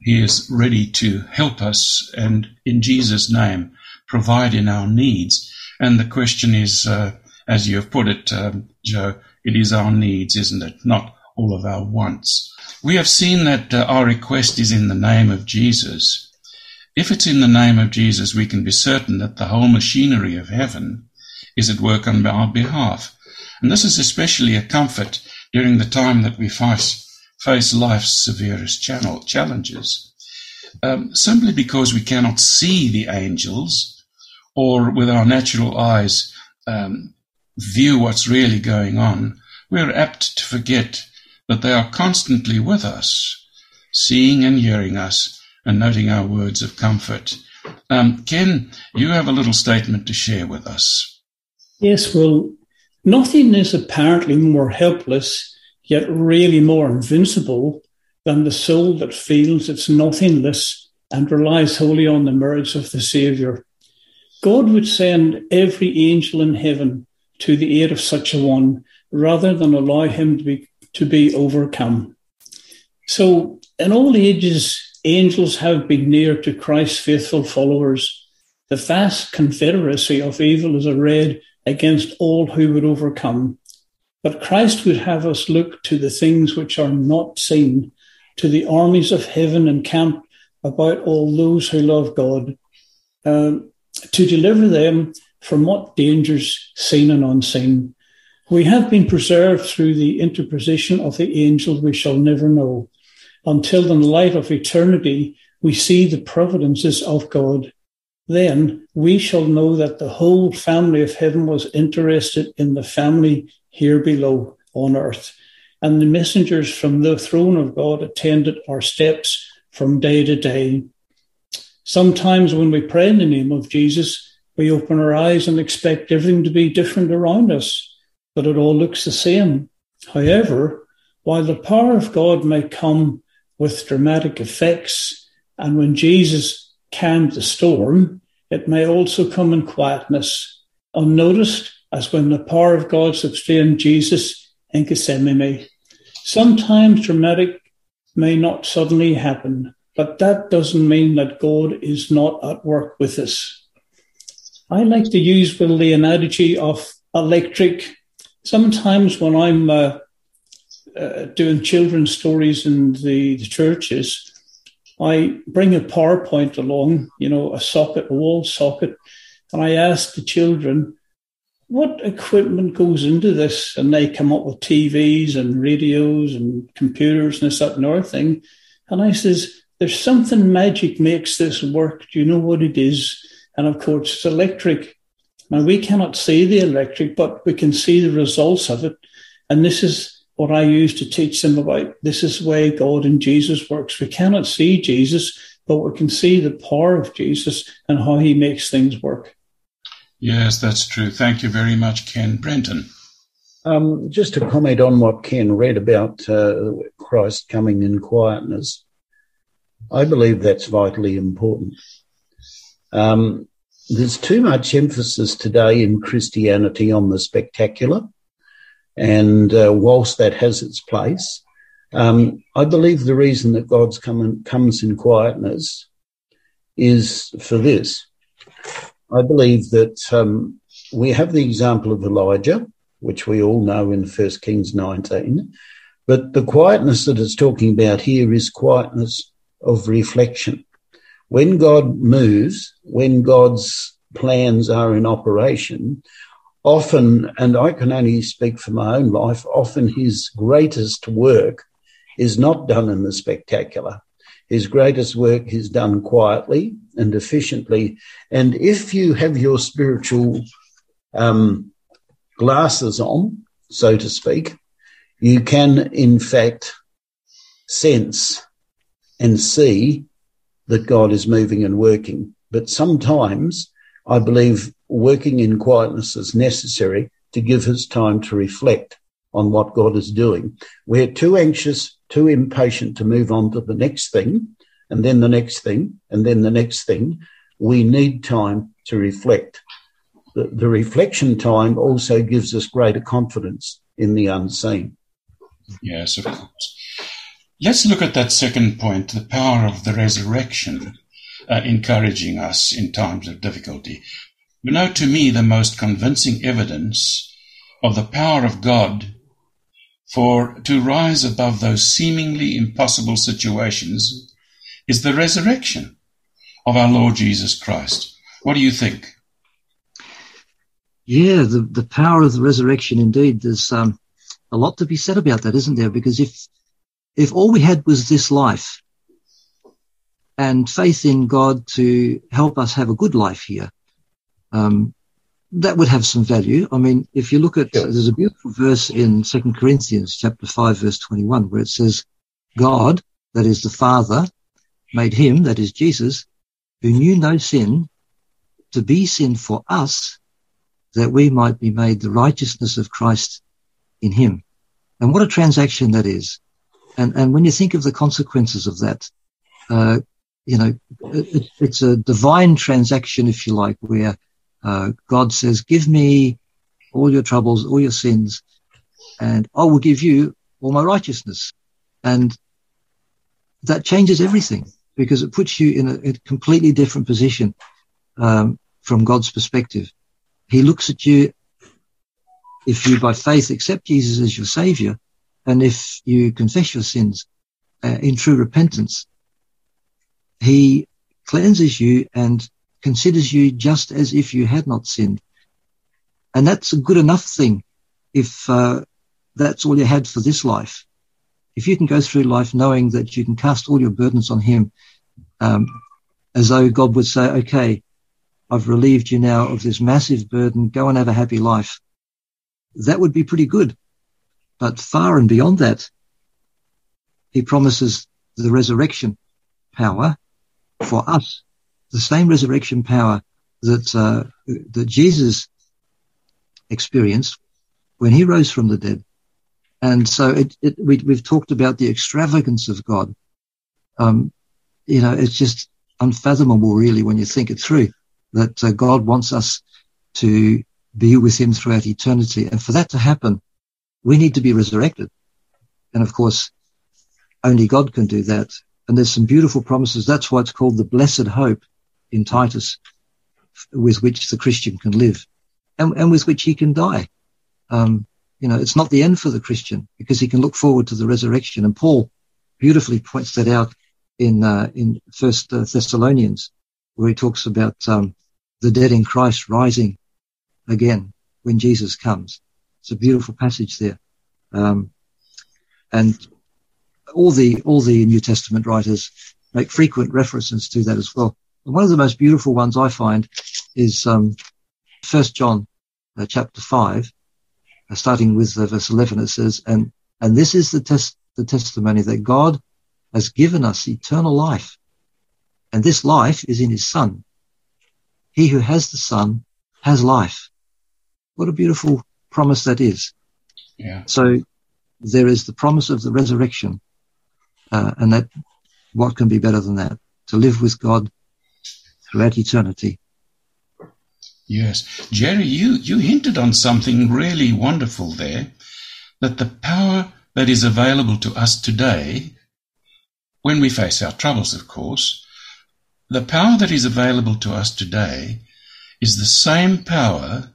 [0.00, 3.72] he is ready to help us and in Jesus' name
[4.06, 5.50] provide in our needs.
[5.80, 7.12] And the question is, uh,
[7.48, 10.76] as you have put it, um, Joe, it is our needs, isn't it?
[10.84, 12.52] Not all of our wants.
[12.82, 16.30] We have seen that uh, our request is in the name of Jesus.
[16.96, 20.36] If it's in the name of Jesus, we can be certain that the whole machinery
[20.36, 21.08] of heaven
[21.56, 23.16] is at work on our behalf.
[23.60, 25.20] And this is especially a comfort
[25.52, 27.08] during the time that we face,
[27.40, 30.12] face life's severest channel, challenges.
[30.82, 34.04] Um, simply because we cannot see the angels
[34.54, 36.32] or with our natural eyes
[36.66, 37.14] um,
[37.56, 41.02] view what's really going on, we're apt to forget
[41.48, 43.46] that they are constantly with us,
[43.92, 47.38] seeing and hearing us and noting our words of comfort.
[47.90, 51.22] Um, Ken, you have a little statement to share with us.
[51.80, 52.52] Yes, well,
[53.04, 55.54] nothing is apparently more helpless,
[55.84, 57.82] yet really more invincible
[58.24, 63.00] than the soul that feels it's nothingness and relies wholly on the merits of the
[63.00, 63.64] Saviour.
[64.42, 67.06] God would send every angel in heaven
[67.38, 71.34] to the aid of such a one rather than allow him to be, to be
[71.34, 72.16] overcome.
[73.06, 78.28] So, in all ages, angels have been near to Christ's faithful followers.
[78.70, 83.58] The vast confederacy of evil is arrayed against all who would overcome.
[84.22, 87.92] But Christ would have us look to the things which are not seen,
[88.36, 90.26] to the armies of heaven encamped
[90.62, 92.56] about all those who love God,
[93.26, 93.70] um,
[94.12, 97.94] to deliver them from what dangers seen and unseen.
[98.54, 102.88] We have been preserved through the interposition of the angel we shall never know
[103.44, 107.72] until in the light of eternity we see the providences of God.
[108.28, 113.52] Then we shall know that the whole family of heaven was interested in the family
[113.70, 115.36] here below on earth.
[115.82, 120.84] And the messengers from the throne of God attended our steps from day to day.
[121.82, 126.12] Sometimes when we pray in the name of Jesus, we open our eyes and expect
[126.12, 127.90] everything to be different around us,
[128.34, 129.70] but it all looks the same.
[130.12, 130.86] However,
[131.22, 133.22] while the power of God may come
[133.58, 135.28] with dramatic effects.
[135.58, 138.20] And when Jesus calmed the storm,
[138.50, 140.62] it may also come in quietness,
[140.94, 145.66] unnoticed, as when the power of God sustained Jesus in Gethsemane.
[146.24, 147.60] Sometimes dramatic
[148.16, 153.18] may not suddenly happen, but that doesn't mean that God is not at work with
[153.18, 153.66] us.
[154.70, 157.94] I like to use, the analogy of electric.
[158.44, 159.98] Sometimes when I'm uh,
[160.96, 164.30] uh, doing children's stories in the, the churches,
[165.00, 168.96] I bring a PowerPoint along, you know, a socket, a wall socket,
[169.52, 170.96] and I ask the children,
[171.68, 173.76] what equipment goes into this?
[173.76, 178.02] And they come up with TVs and radios and computers and this, that, and other
[178.02, 178.42] thing.
[178.88, 182.06] And I says, there's something magic makes this work.
[182.12, 183.20] Do you know what it is?
[183.56, 184.93] And of course, it's electric.
[185.54, 188.96] Now we cannot see the electric, but we can see the results of it.
[189.48, 191.94] And this is what I use to teach them about.
[192.02, 194.00] This is the way God and Jesus works.
[194.00, 195.38] We cannot see Jesus,
[195.68, 199.36] but we can see the power of Jesus and how he makes things work.
[200.18, 201.12] Yes, that's true.
[201.12, 202.36] Thank you very much, Ken.
[202.38, 202.86] Brenton.
[203.64, 208.84] Um, just to comment on what Ken read about uh, Christ coming in quietness,
[209.92, 211.74] I believe that's vitally important.
[212.92, 213.46] Um,
[213.88, 218.02] there's too much emphasis today in Christianity on the spectacular,
[218.96, 221.42] and uh, whilst that has its place,
[221.92, 225.86] um, I believe the reason that God's come comes in quietness
[226.76, 228.06] is for this.
[229.12, 230.60] I believe that um,
[230.92, 232.66] we have the example of Elijah,
[233.00, 235.52] which we all know in 1 Kings 19,
[236.06, 239.30] but the quietness that it's talking about here is quietness
[239.62, 240.64] of reflection.
[241.28, 246.02] When God moves, when God's plans are in operation,
[246.62, 251.64] often, and I can only speak for my own life, often his greatest work
[252.18, 254.00] is not done in the spectacular.
[254.48, 257.98] His greatest work is done quietly and efficiently.
[258.30, 260.42] And if you have your spiritual
[261.14, 261.72] um,
[262.36, 264.56] glasses on, so to speak,
[265.20, 266.74] you can in fact
[267.66, 268.44] sense
[269.18, 270.04] and see
[270.66, 272.34] that God is moving and working.
[272.50, 273.70] But sometimes
[274.06, 278.98] I believe working in quietness is necessary to give us time to reflect
[279.32, 280.56] on what God is doing.
[280.86, 284.56] We're too anxious, too impatient to move on to the next thing,
[284.90, 287.20] and then the next thing, and then the next thing.
[287.58, 289.62] We need time to reflect.
[290.34, 294.96] The, the reflection time also gives us greater confidence in the unseen.
[295.82, 296.76] Yes, of course.
[297.64, 300.98] Let's look at that second point, the power of the resurrection
[301.48, 304.02] uh, encouraging us in times of difficulty.
[304.62, 307.34] You know, to me, the most convincing evidence
[307.82, 309.14] of the power of God
[310.12, 314.34] for to rise above those seemingly impossible situations
[314.86, 315.96] is the resurrection
[316.66, 318.14] of our Lord Jesus Christ.
[318.42, 319.06] What do you think?
[321.06, 323.40] Yeah, the, the power of the resurrection indeed.
[323.40, 323.98] There's um,
[324.52, 325.90] a lot to be said about that, isn't there?
[325.90, 326.46] Because if
[327.16, 328.82] if all we had was this life
[330.36, 333.70] and faith in God to help us have a good life here,
[334.52, 334.94] um,
[335.52, 336.66] that would have some value.
[336.72, 337.82] I mean, if you look at, yeah.
[337.82, 342.04] there's a beautiful verse in Second Corinthians chapter five, verse 21, where it says,
[342.56, 343.00] God,
[343.34, 344.26] that is the Father,
[344.92, 346.26] made him, that is Jesus,
[346.82, 347.88] who knew no sin,
[348.72, 350.18] to be sin for us,
[350.94, 353.42] that we might be made the righteousness of Christ
[354.02, 354.42] in him.
[355.00, 356.40] And what a transaction that is.
[356.96, 359.10] And, and when you think of the consequences of that,
[359.70, 360.00] uh,
[360.46, 360.74] you know,
[361.12, 364.16] it, it's a divine transaction, if you like, where
[364.62, 366.38] uh, God says, give me
[366.92, 368.42] all your troubles, all your sins,
[369.20, 371.52] and I will give you all my righteousness.
[372.02, 372.36] And
[373.64, 377.54] that changes everything because it puts you in a, a completely different position
[378.16, 379.90] um, from God's perspective.
[380.48, 381.32] He looks at you
[382.66, 384.98] if you by faith accept Jesus as your savior
[385.46, 387.26] and if you confess your sins
[387.82, 389.06] uh, in true repentance,
[390.40, 390.88] he
[391.26, 392.48] cleanses you and
[392.82, 395.20] considers you just as if you had not sinned.
[396.34, 397.62] And that's a good enough thing
[398.12, 398.82] if uh,
[399.36, 400.84] that's all you had for this life.
[401.56, 404.40] If you can go through life knowing that you can cast all your burdens on
[404.40, 404.72] him,
[405.40, 405.66] um,
[406.34, 407.82] as though God would say, okay,
[408.50, 410.68] I've relieved you now of this massive burden.
[410.68, 411.80] Go and have a happy life.
[412.74, 413.76] That would be pretty good.
[414.58, 415.90] But far and beyond that,
[417.30, 419.16] he promises the resurrection
[419.72, 420.16] power
[420.82, 421.42] for us
[421.94, 423.22] the same resurrection power
[423.62, 424.24] that uh,
[424.72, 425.48] that Jesus
[426.68, 427.38] experienced
[427.98, 429.04] when he rose from the dead.
[429.80, 433.14] And so it, it, we, have talked about the extravagance of God.
[433.96, 434.32] Um,
[434.86, 435.68] you know, it's just
[436.00, 437.90] unfathomable, really, when you think it through.
[438.32, 439.62] That uh, God wants us
[440.14, 440.64] to
[440.96, 443.40] be with Him throughout eternity, and for that to happen,
[444.04, 445.10] we need to be resurrected.
[445.92, 446.50] And of course,
[447.42, 448.50] only God can do that.
[448.86, 450.06] And there's some beautiful promises.
[450.06, 451.62] That's why it's called the blessed hope
[452.12, 452.78] in Titus
[453.72, 455.26] with which the Christian can live
[455.78, 457.08] and, and with which he can die.
[457.70, 458.06] Um,
[458.40, 460.94] you know, it's not the end for the Christian because he can look forward to
[460.96, 461.64] the resurrection.
[461.64, 462.10] And Paul
[462.58, 463.74] beautifully points that out
[464.18, 466.50] in, uh, in First uh, Thessalonians,
[466.94, 468.14] where he talks about, um,
[468.60, 469.98] the dead in Christ rising
[470.68, 472.40] again when Jesus comes.
[472.84, 473.98] It's a beautiful passage there.
[474.52, 474.90] Um,
[475.90, 476.14] and
[477.14, 479.10] all the all the New Testament writers
[479.54, 481.34] make frequent references to that as well.
[481.64, 483.26] And one of the most beautiful ones I find
[483.74, 484.36] is um,
[485.02, 485.66] First John
[486.18, 487.10] uh, chapter five,
[487.88, 489.18] uh, starting with uh, verse eleven.
[489.18, 492.60] It says, "and and this is the test the testimony that God
[493.14, 494.76] has given us eternal life,
[495.72, 497.24] and this life is in His Son.
[498.32, 499.46] He who has the Son
[499.80, 500.50] has life."
[501.34, 502.04] What a beautiful
[502.34, 503.14] promise that is.
[503.78, 504.02] Yeah.
[504.06, 504.42] So
[505.00, 506.80] there is the promise of the resurrection,
[507.72, 508.28] uh, and that
[508.92, 509.98] what can be better than that?
[510.28, 511.10] To live with God
[512.10, 512.98] throughout eternity.
[514.46, 515.08] Yes.
[515.10, 518.52] Jerry, you, you hinted on something really wonderful there,
[519.20, 522.30] that the power that is available to us today,
[523.42, 525.24] when we face our troubles, of course,
[526.10, 528.40] the power that is available to us today
[529.00, 530.53] is the same power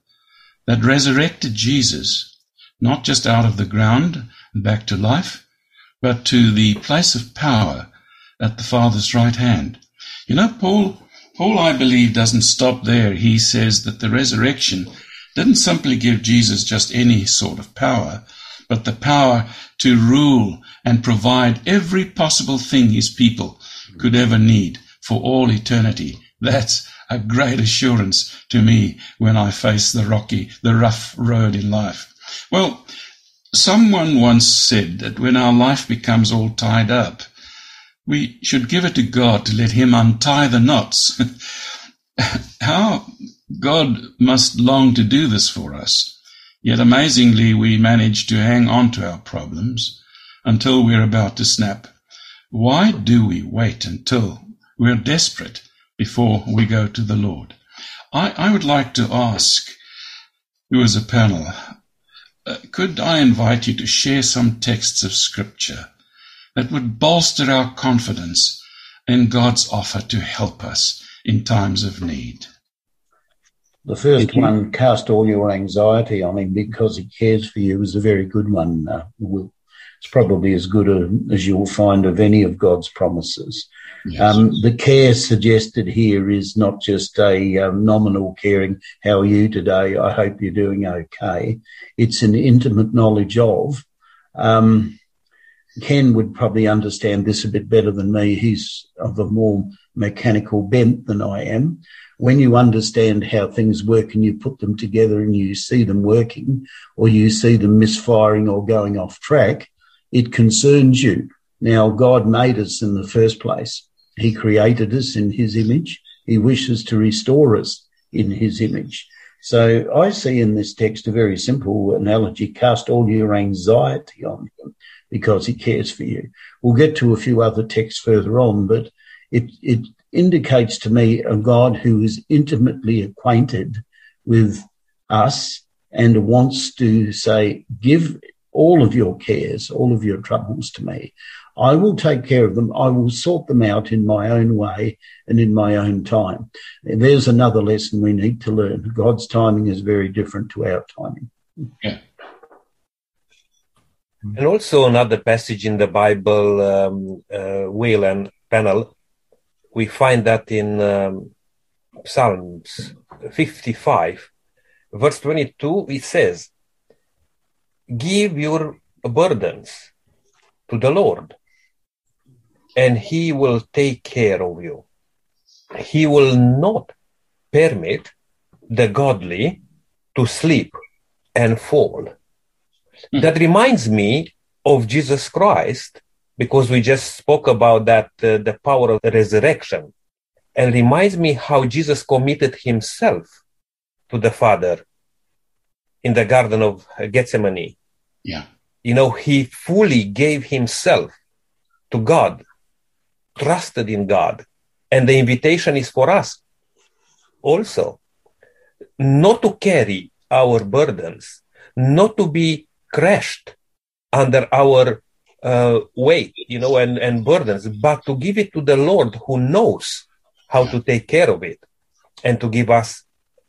[0.70, 2.38] that resurrected Jesus,
[2.80, 5.48] not just out of the ground and back to life,
[6.00, 7.88] but to the place of power
[8.40, 9.80] at the Father's right hand.
[10.28, 11.02] You know, Paul,
[11.36, 13.14] Paul, I believe, doesn't stop there.
[13.14, 14.86] He says that the resurrection
[15.36, 18.24] didn't simply give Jesus just any sort of power,
[18.68, 19.50] but the power
[19.80, 23.60] to rule and provide every possible thing his people
[23.98, 26.20] could ever need for all eternity.
[26.40, 31.72] That's a great assurance to me when I face the rocky, the rough road in
[31.72, 32.14] life.
[32.52, 32.86] Well,
[33.54, 37.24] someone once said that when our life becomes all tied up,
[38.06, 41.22] we should give it to God to let Him untie the knots.
[42.62, 43.06] How
[43.60, 46.16] God must long to do this for us.
[46.62, 50.02] Yet amazingly, we manage to hang on to our problems
[50.44, 51.88] until we're about to snap.
[52.52, 54.44] Why do we wait until
[54.78, 55.62] we're desperate
[56.00, 57.54] before we go to the Lord.
[58.14, 59.70] I, I would like to ask
[60.72, 61.46] you as a panel,
[62.48, 65.90] uh, could I invite you to share some texts of Scripture
[66.56, 68.64] that would bolster our confidence
[69.08, 72.46] in God's offer to help us in times of need?
[73.84, 77.96] The first one, cast all your anxiety on him because he cares for you, is
[77.96, 79.52] a very good one, uh, Will.
[80.00, 83.68] It's probably as good a, as you'll find of any of God's promises.
[84.06, 84.36] Yes.
[84.36, 89.50] Um, the care suggested here is not just a um, nominal caring, how are you
[89.50, 89.98] today?
[89.98, 91.60] I hope you're doing okay.
[91.98, 93.84] It's an intimate knowledge of.
[94.36, 95.00] Um,
[95.82, 98.36] Ken would probably understand this a bit better than me.
[98.36, 99.64] He's of a more
[99.96, 101.82] mechanical bent than I am.
[102.18, 106.02] When you understand how things work and you put them together and you see them
[106.02, 106.66] working
[106.98, 109.70] or you see them misfiring or going off track,
[110.12, 111.30] it concerns you.
[111.62, 113.89] Now, God made us in the first place.
[114.20, 116.02] He created us in his image.
[116.26, 119.08] He wishes to restore us in his image.
[119.42, 122.48] So I see in this text a very simple analogy.
[122.50, 124.76] Cast all your anxiety on him
[125.10, 126.30] because he cares for you.
[126.62, 128.92] We'll get to a few other texts further on, but
[129.32, 133.78] it, it indicates to me a God who is intimately acquainted
[134.26, 134.62] with
[135.10, 135.62] us
[135.92, 138.20] and wants to say, give
[138.52, 141.14] all of your cares, all of your troubles to me.
[141.58, 142.72] I will take care of them.
[142.76, 144.98] I will sort them out in my own way
[145.28, 146.52] and in my own time.
[146.86, 148.92] And there's another lesson we need to learn.
[148.96, 151.30] God's timing is very different to our timing.
[151.84, 152.00] Yeah.
[154.24, 158.96] And also another passage in the Bible, um, uh, Will and panel,
[159.74, 161.32] we find that in um,
[162.06, 162.96] Psalms
[163.32, 164.32] 55,
[164.94, 166.50] verse 22, it says,
[167.96, 169.92] Give your burdens
[170.70, 171.36] to the Lord
[172.76, 174.86] and he will take care of you.
[175.78, 176.92] He will not
[177.52, 178.12] permit
[178.70, 179.62] the godly
[180.16, 180.74] to sleep
[181.36, 182.14] and fall.
[183.14, 183.22] Mm.
[183.22, 184.34] That reminds me
[184.66, 186.02] of Jesus Christ
[186.38, 189.94] because we just spoke about that, uh, the power of the resurrection
[190.56, 193.44] and reminds me how Jesus committed himself
[194.10, 194.84] to the Father
[196.04, 197.76] in the Garden of Gethsemane.
[198.24, 198.46] Yeah.
[198.84, 201.12] You know, he fully gave himself
[201.92, 202.44] to God
[203.40, 204.46] trusted in God.
[204.92, 206.42] And the invitation is for us
[207.42, 208.00] also
[208.98, 211.42] not to carry our burdens,
[211.76, 213.56] not to be crushed
[214.12, 215.02] under our
[215.42, 219.40] uh, weight, you know, and, and burdens, but to give it to the Lord who
[219.40, 220.06] knows
[220.48, 221.60] how to take care of it
[222.24, 223.04] and to give us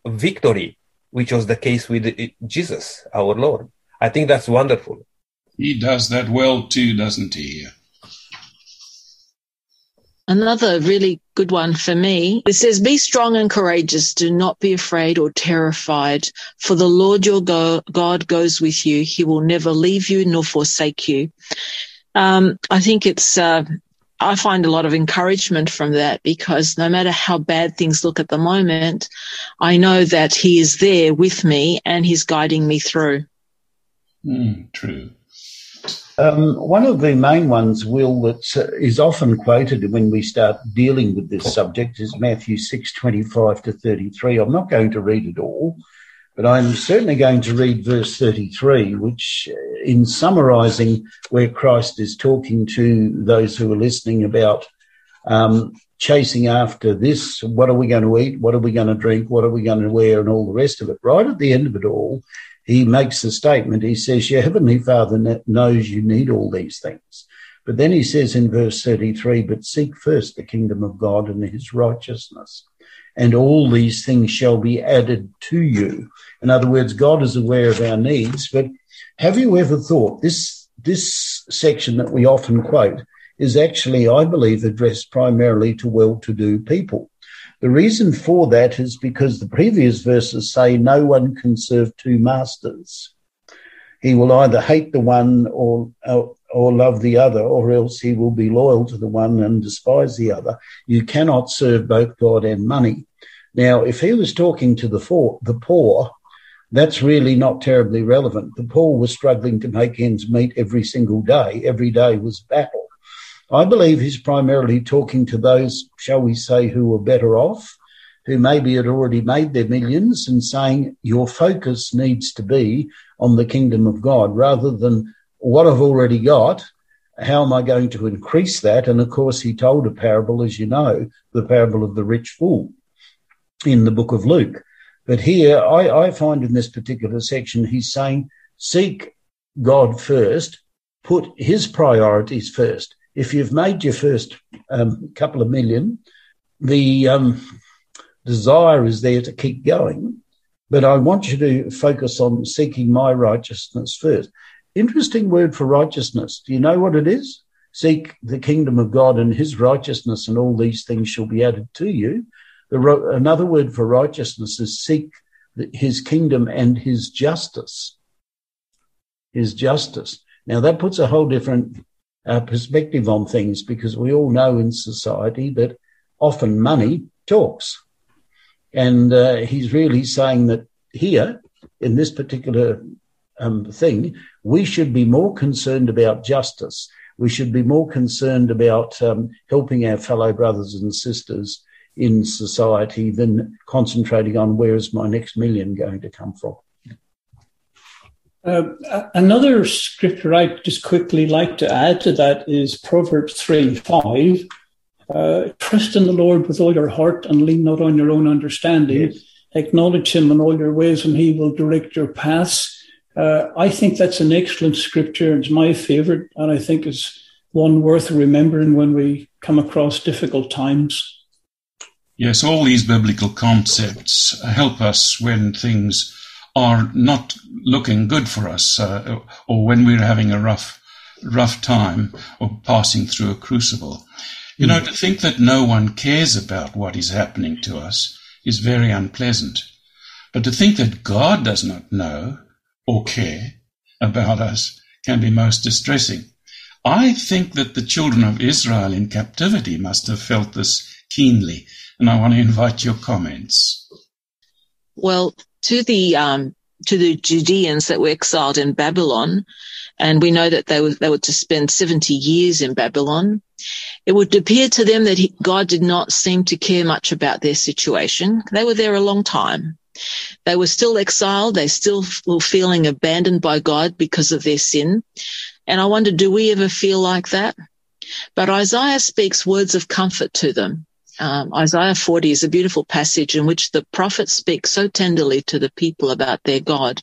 [0.07, 0.79] victory,
[1.11, 2.05] which was the case with
[2.47, 3.69] Jesus, our Lord.
[4.01, 5.07] I think that's wonderful.
[5.57, 7.67] He does that well too, doesn't he?
[10.31, 12.45] Another really good one for me.
[12.47, 14.15] It says, be strong and courageous.
[14.15, 19.03] Do not be afraid or terrified for the Lord your God goes with you.
[19.03, 21.33] He will never leave you nor forsake you.
[22.15, 23.65] Um, I think it's, uh,
[24.21, 28.21] I find a lot of encouragement from that because no matter how bad things look
[28.21, 29.09] at the moment,
[29.59, 33.25] I know that he is there with me and he's guiding me through.
[34.25, 35.11] Mm, true.
[36.21, 40.59] Um, one of the main ones, Will, that uh, is often quoted when we start
[40.75, 44.37] dealing with this subject is Matthew 6, 25 to 33.
[44.37, 45.79] I'm not going to read it all,
[46.37, 52.19] but I'm certainly going to read verse 33, which, uh, in summarizing where Christ is
[52.19, 54.67] talking to those who are listening about
[55.27, 58.41] um, chasing after this, what are we going to eat?
[58.41, 59.31] What are we going to drink?
[59.31, 60.21] What are we going to wear?
[60.21, 60.99] And all the rest of it.
[61.03, 62.23] Right at the end of it all,
[62.71, 63.83] he makes the statement.
[63.83, 67.27] He says, Your heavenly Father knows you need all these things.
[67.67, 71.43] But then he says in verse 33, But seek first the kingdom of God and
[71.43, 72.65] his righteousness,
[73.17, 76.11] and all these things shall be added to you.
[76.43, 78.49] In other words, God is aware of our needs.
[78.49, 78.67] But
[79.19, 83.03] have you ever thought this, this section that we often quote
[83.37, 87.10] is actually, I believe, addressed primarily to well to do people?
[87.61, 92.19] The reason for that is because the previous verses say no one can serve two
[92.19, 93.15] masters.
[94.01, 98.31] He will either hate the one or, or love the other, or else he will
[98.31, 100.59] be loyal to the one and despise the other.
[100.87, 103.07] You cannot serve both God and money.
[103.55, 106.11] Now, if he was talking to the, poor, the poor,
[106.73, 108.55] that's really not terribly relevant.
[108.57, 111.63] The poor were struggling to make ends meet every single day.
[111.65, 112.87] Every day was battle.
[113.53, 117.77] I believe he's primarily talking to those, shall we say, who are better off,
[118.27, 122.89] who maybe had already made their millions and saying your focus needs to be
[123.19, 126.65] on the kingdom of God rather than what I've already got.
[127.19, 128.87] How am I going to increase that?
[128.87, 132.37] And of course, he told a parable, as you know, the parable of the rich
[132.39, 132.73] fool
[133.67, 134.63] in the book of Luke.
[135.07, 139.17] But here I, I find in this particular section, he's saying, seek
[139.61, 140.61] God first,
[141.03, 144.37] put his priorities first if you've made your first
[144.71, 145.99] um, couple of million,
[146.61, 147.41] the um,
[148.25, 150.19] desire is there to keep going.
[150.69, 154.31] But I want you to focus on seeking my righteousness first.
[154.75, 156.43] Interesting word for righteousness.
[156.47, 157.43] Do you know what it is?
[157.73, 161.69] Seek the kingdom of God and his righteousness, and all these things shall be added
[161.75, 162.27] to you.
[162.71, 165.11] The, another word for righteousness is seek
[165.73, 167.97] his kingdom and his justice.
[169.33, 170.21] His justice.
[170.47, 171.85] Now that puts a whole different
[172.27, 175.79] uh, perspective on things because we all know in society that
[176.19, 177.83] often money talks.
[178.73, 181.41] And uh, he's really saying that here,
[181.81, 182.83] in this particular
[183.39, 186.89] um, thing, we should be more concerned about justice.
[187.19, 191.65] We should be more concerned about um, helping our fellow brothers and sisters
[191.97, 196.57] in society than concentrating on where is my next million going to come from.
[198.43, 198.63] Uh,
[199.15, 204.47] another scripture I'd just quickly like to add to that is Proverbs 3 5.
[205.15, 208.27] Uh, trust in the Lord with all your heart and lean not on your own
[208.27, 209.13] understanding.
[209.13, 209.25] Yes.
[209.55, 212.77] Acknowledge him in all your ways and he will direct your paths.
[213.17, 215.37] Uh, I think that's an excellent scripture.
[215.37, 217.21] It's my favorite and I think is
[217.51, 221.19] one worth remembering when we come across difficult times.
[222.17, 226.17] Yes, all these biblical concepts help us when things
[226.57, 230.81] are not looking good for us, uh, or when we're having a rough,
[231.23, 234.05] rough time or passing through a crucible.
[234.57, 238.59] You know, to think that no one cares about what is happening to us is
[238.59, 239.59] very unpleasant.
[240.33, 242.39] But to think that God does not know
[242.87, 243.55] or care
[244.01, 246.25] about us can be most distressing.
[246.85, 251.67] I think that the children of Israel in captivity must have felt this keenly,
[251.99, 253.89] and I want to invite your comments.
[254.97, 256.55] Well, to the um,
[256.87, 259.45] to the Judeans that were exiled in Babylon,
[259.99, 263.43] and we know that they were they were to spend seventy years in Babylon.
[264.07, 267.43] It would appear to them that he, God did not seem to care much about
[267.43, 268.43] their situation.
[268.51, 269.77] They were there a long time.
[270.47, 271.55] They were still exiled.
[271.55, 275.03] They still were feeling abandoned by God because of their sin.
[275.67, 277.55] And I wonder, do we ever feel like that?
[278.35, 280.87] But Isaiah speaks words of comfort to them.
[281.21, 285.59] Um, Isaiah 40 is a beautiful passage in which the prophet speaks so tenderly to
[285.59, 287.03] the people about their God.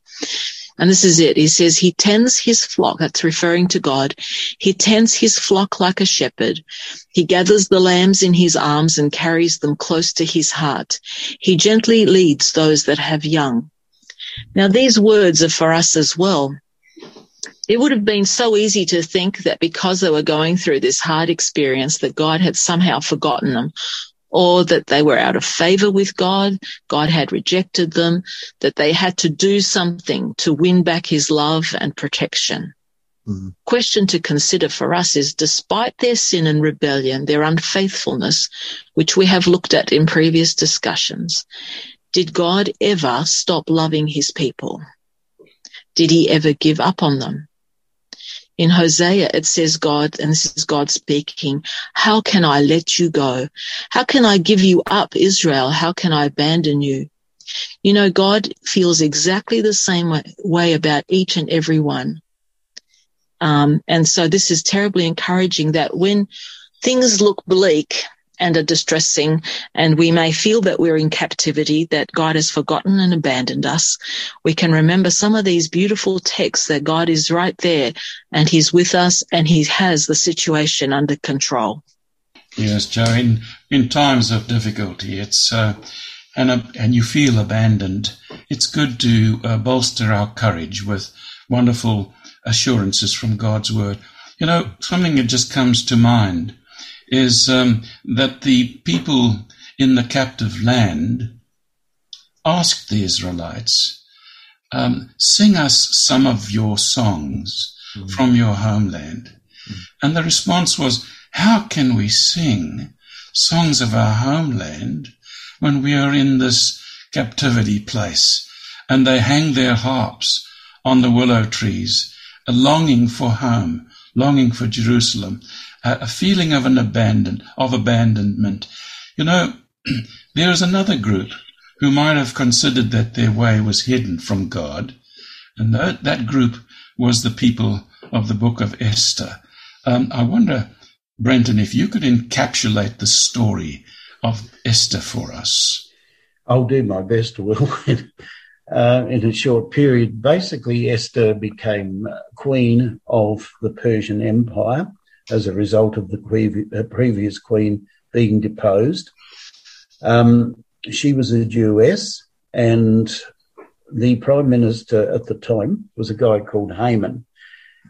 [0.80, 1.38] And this is it.
[1.38, 2.97] He says, he tends his flock.
[2.99, 4.15] That's referring to God.
[4.59, 6.63] He tends his flock like a shepherd.
[7.09, 10.99] He gathers the lambs in his arms and carries them close to his heart.
[11.39, 13.70] He gently leads those that have young.
[14.55, 16.55] Now these words are for us as well.
[17.68, 20.99] It would have been so easy to think that because they were going through this
[20.99, 23.74] hard experience that God had somehow forgotten them
[24.30, 26.57] or that they were out of favor with God.
[26.88, 28.23] God had rejected them,
[28.61, 32.73] that they had to do something to win back his love and protection.
[33.28, 33.53] Mhm.
[33.65, 38.47] question to consider for us is despite their sin and rebellion, their unfaithfulness,
[38.93, 41.45] which we have looked at in previous discussions,
[42.13, 44.82] did God ever stop loving his people?
[45.95, 47.47] Did he ever give up on them?
[48.58, 53.12] In Hosea, it says God, and this is God speaking, how can I let you
[53.12, 53.47] go?
[53.91, 55.70] How can I give you up, Israel?
[55.70, 57.10] How can I abandon you?
[57.84, 60.12] You know, God feels exactly the same
[60.43, 62.22] way, about each and every one.
[63.39, 66.28] Um, and so this is terribly encouraging that when
[66.82, 68.03] things look bleak
[68.39, 69.41] and are distressing
[69.73, 73.97] and we may feel that we're in captivity, that God has forgotten and abandoned us,
[74.43, 77.93] we can remember some of these beautiful texts that God is right there
[78.31, 81.83] and he's with us and he has the situation under control.
[82.57, 83.03] Yes, Joe.
[83.03, 85.75] In in times of difficulty, it's uh,
[86.35, 88.13] and uh, and you feel abandoned.
[88.49, 91.11] It's good to uh, bolster our courage with
[91.49, 92.13] wonderful
[92.45, 93.99] assurances from God's word.
[94.39, 96.57] You know, something that just comes to mind
[97.08, 99.47] is um, that the people
[99.78, 101.39] in the captive land
[102.45, 104.03] asked the Israelites,
[104.72, 107.74] um, "Sing us some of your songs
[108.16, 109.36] from your homeland,"
[110.01, 112.93] and the response was, "How can we sing
[113.34, 115.14] songs of our homeland
[115.60, 116.80] when we are in this
[117.12, 118.45] captivity place?"
[118.89, 120.45] And they hang their harps
[120.84, 122.14] on the willow trees
[122.47, 125.41] a longing for home, longing for Jerusalem,
[125.93, 128.67] a, feeling of an abandon, of abandonment.
[129.15, 129.53] You know,
[130.35, 131.29] there is another group
[131.79, 134.95] who might have considered that their way was hidden from God,
[135.57, 136.55] and that, that group
[136.97, 139.41] was the people of the book of Esther.
[139.85, 140.69] Um, I wonder,
[141.19, 143.85] Brenton, if you could encapsulate the story
[144.23, 145.89] of Esther for us.
[146.47, 147.69] I'll do my best, Will.
[148.71, 154.91] uh, in a short period, basically Esther became queen of the Persian Empire
[155.30, 159.11] as a result of the previ- uh, previous queen being deposed.
[160.01, 163.13] Um, she was a Jewess, and
[163.91, 167.25] the prime minister at the time was a guy called Haman.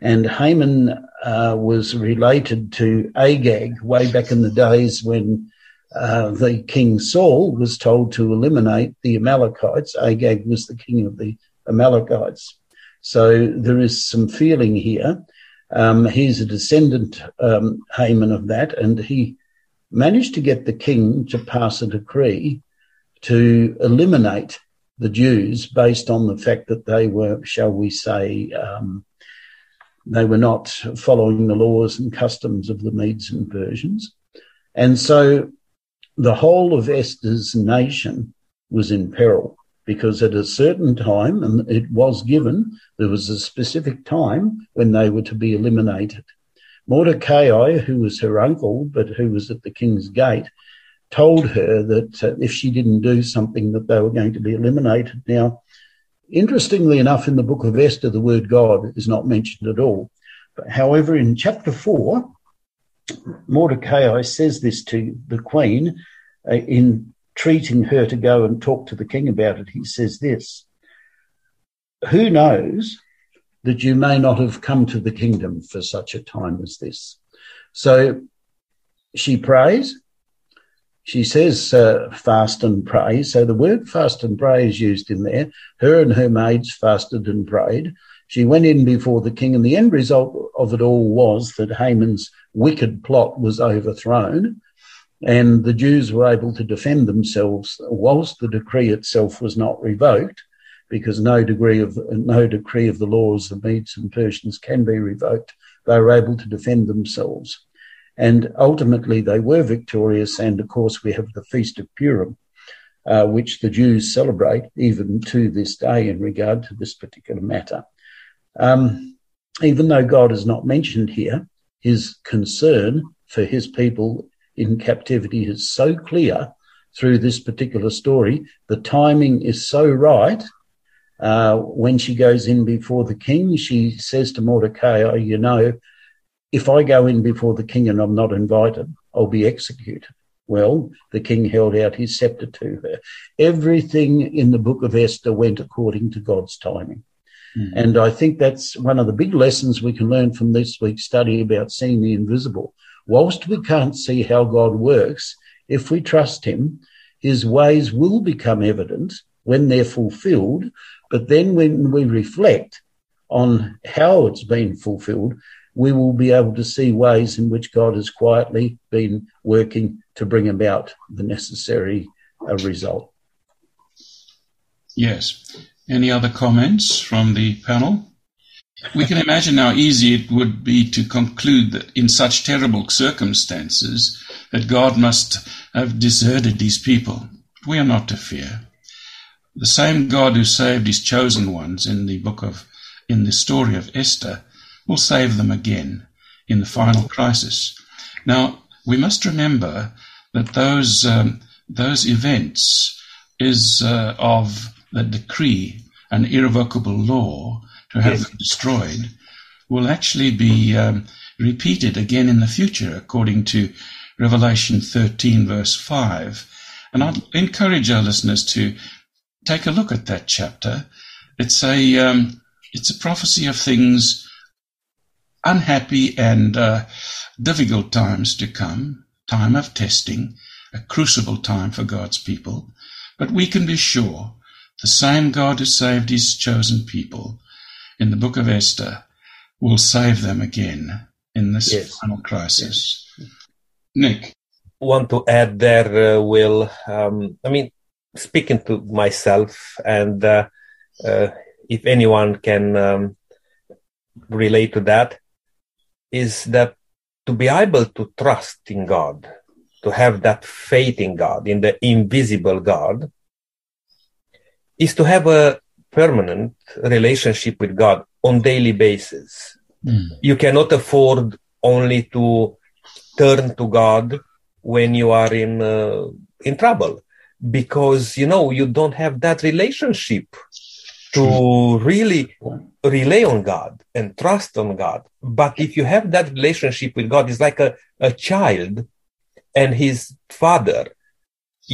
[0.01, 0.89] And Haman
[1.23, 5.51] uh, was related to Agag way back in the days when
[5.95, 9.95] uh, the king Saul was told to eliminate the Amalekites.
[9.95, 11.35] Agag was the king of the
[11.67, 12.57] Amalekites.
[13.01, 15.23] So there is some feeling here.
[15.71, 19.37] Um, he's a descendant, um, Haman, of that, and he
[19.91, 22.61] managed to get the king to pass a decree
[23.21, 24.59] to eliminate
[24.99, 29.05] the Jews based on the fact that they were, shall we say, um,
[30.05, 34.13] they were not following the laws and customs of the Medes and Persians.
[34.73, 35.51] And so
[36.15, 38.33] the whole of Esther's nation
[38.69, 39.56] was in peril
[39.87, 44.91] because at a certain time, and it was given, there was a specific time when
[44.91, 46.25] they were to be eliminated.
[46.87, 50.45] Mordecai, who was her uncle, but who was at the king's gate,
[51.09, 54.53] told her that uh, if she didn't do something that they were going to be
[54.53, 55.23] eliminated.
[55.25, 55.63] Now,
[56.29, 60.11] interestingly enough, in the book of Esther, the word God is not mentioned at all.
[60.57, 62.29] But however, in chapter four,
[63.47, 66.03] Mordecai says this to the queen
[66.45, 69.69] uh, in treating her to go and talk to the king about it.
[69.69, 70.65] He says this,
[72.09, 72.97] who knows
[73.63, 77.19] that you may not have come to the kingdom for such a time as this.
[77.73, 78.21] So
[79.15, 80.01] she prays.
[81.03, 83.23] She says, uh, fast and pray.
[83.23, 85.51] So the word fast and pray is used in there.
[85.77, 87.93] Her and her maids fasted and prayed.
[88.27, 91.77] She went in before the king and the end result of it all was that
[91.77, 94.61] Haman's wicked plot was overthrown
[95.25, 100.43] and the Jews were able to defend themselves whilst the decree itself was not revoked
[100.89, 104.99] because no degree of no decree of the laws of Medes and Persians can be
[104.99, 105.53] revoked.
[105.85, 107.65] They were able to defend themselves.
[108.15, 110.39] And ultimately they were victorious.
[110.39, 112.37] And of course we have the Feast of Purim,
[113.05, 117.83] uh, which the Jews celebrate even to this day in regard to this particular matter.
[118.59, 119.17] Um,
[119.61, 121.47] even though God is not mentioned here,
[121.79, 126.51] his concern for his people in captivity is so clear
[126.97, 128.45] through this particular story.
[128.67, 130.43] The timing is so right.
[131.19, 135.73] Uh, when she goes in before the king, she says to Mordecai, oh, you know,
[136.51, 140.09] if I go in before the king and I'm not invited, I'll be executed.
[140.47, 142.99] Well, the king held out his scepter to her.
[143.37, 147.03] Everything in the book of Esther went according to God's timing.
[147.57, 147.71] Mm.
[147.75, 151.03] And I think that's one of the big lessons we can learn from this week's
[151.03, 152.73] study about seeing the invisible.
[153.07, 155.35] Whilst we can't see how God works,
[155.67, 156.81] if we trust him,
[157.19, 160.65] his ways will become evident when they're fulfilled.
[161.09, 162.81] But then when we reflect,
[163.29, 165.35] on how it's been fulfilled,
[165.75, 170.25] we will be able to see ways in which God has quietly been working to
[170.25, 172.07] bring about the necessary
[172.47, 173.11] uh, result.
[174.95, 175.55] Yes.
[175.89, 178.11] Any other comments from the panel?
[178.93, 184.23] We can imagine how easy it would be to conclude that in such terrible circumstances
[184.51, 187.27] that God must have deserted these people.
[187.55, 188.67] But we are not to fear.
[189.55, 192.67] The same God who saved his chosen ones in the book of,
[193.09, 194.43] in the story of Esther,
[194.87, 196.05] will save them again
[196.47, 197.75] in the final crisis.
[198.25, 199.93] Now, we must remember
[200.33, 203.01] that those, um, those events
[203.39, 207.61] is uh, of the decree, an irrevocable law
[208.01, 209.09] have them destroyed,
[209.69, 211.05] will actually be um,
[211.39, 213.73] repeated again in the future, according to
[214.19, 216.49] Revelation 13, verse 5.
[216.93, 218.75] And I'd encourage our listeners to
[219.45, 220.85] take a look at that chapter.
[221.37, 222.41] It's a, um,
[222.73, 224.27] it's a prophecy of things
[225.45, 226.85] unhappy and uh,
[227.41, 230.35] difficult times to come, time of testing,
[230.73, 232.73] a crucible time for God's people.
[233.17, 234.35] But we can be sure
[234.81, 237.39] the same God who saved his chosen people
[237.99, 239.03] in the book of Esther
[239.59, 241.97] will save them again in this yes.
[241.97, 243.05] final crisis.
[243.17, 243.29] Yes.
[243.95, 244.33] Nick.
[244.79, 246.69] Want to add there, uh, Will?
[246.85, 247.71] Um, I mean,
[248.15, 250.49] speaking to myself, and uh,
[251.03, 251.29] uh,
[251.67, 253.17] if anyone can um,
[254.29, 255.19] relate to that,
[256.11, 256.75] is that
[257.25, 259.27] to be able to trust in God,
[259.83, 263.11] to have that faith in God, in the invisible God,
[264.77, 265.59] is to have a
[265.99, 266.53] permanent
[266.95, 269.57] relationship with God on daily basis.
[269.83, 270.09] Mm.
[270.21, 272.55] You cannot afford only to
[273.17, 274.19] turn to God
[274.61, 276.05] when you are in uh,
[276.47, 276.93] in trouble
[277.57, 280.27] because you know you don't have that relationship
[281.15, 282.23] to really
[282.83, 285.01] rely on God and trust on God.
[285.41, 287.69] But if you have that relationship with God, it's like a,
[287.99, 288.85] a child
[289.55, 289.97] and his
[290.29, 290.81] father.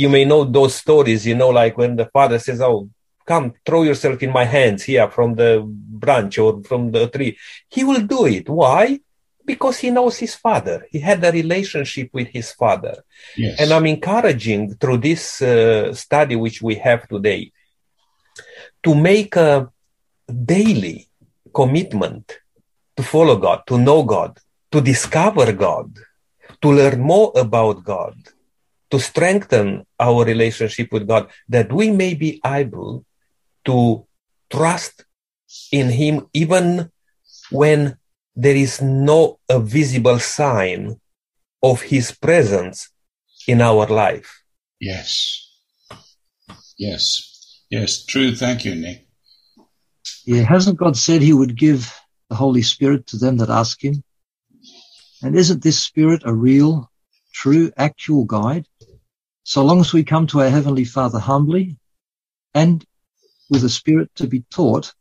[0.01, 2.89] You may know those stories, you know, like when the father says, Oh,
[3.25, 7.37] come throw yourself in my hands here from the branch or from the tree.
[7.69, 8.49] He will do it.
[8.49, 8.99] Why?
[9.45, 10.87] Because he knows his father.
[10.89, 13.03] He had a relationship with his father.
[13.35, 13.59] Yes.
[13.59, 17.51] And I'm encouraging through this uh, study, which we have today,
[18.83, 19.69] to make a
[20.27, 21.09] daily
[21.53, 22.39] commitment
[22.95, 24.39] to follow God, to know God,
[24.71, 25.97] to discover God,
[26.61, 28.15] to learn more about God,
[28.91, 33.05] to strengthen our relationship with God, that we may be able
[33.65, 34.05] to
[34.49, 35.05] trust
[35.71, 36.91] in Him even
[37.51, 37.97] when
[38.35, 40.99] there is no a visible sign
[41.61, 42.89] of His presence
[43.47, 44.43] in our life.
[44.79, 45.49] Yes.
[46.77, 47.33] Yes.
[47.69, 48.35] Yes, true.
[48.35, 49.07] Thank you, Nick.
[50.25, 51.93] Yeah, hasn't God said he would give
[52.29, 54.03] the Holy Spirit to them that ask him?
[55.21, 56.91] And isn't this Spirit a real,
[57.33, 58.65] true, actual guide?
[59.43, 61.77] So long as we come to our Heavenly Father humbly
[62.53, 62.85] and
[63.49, 64.93] with a spirit to be taught,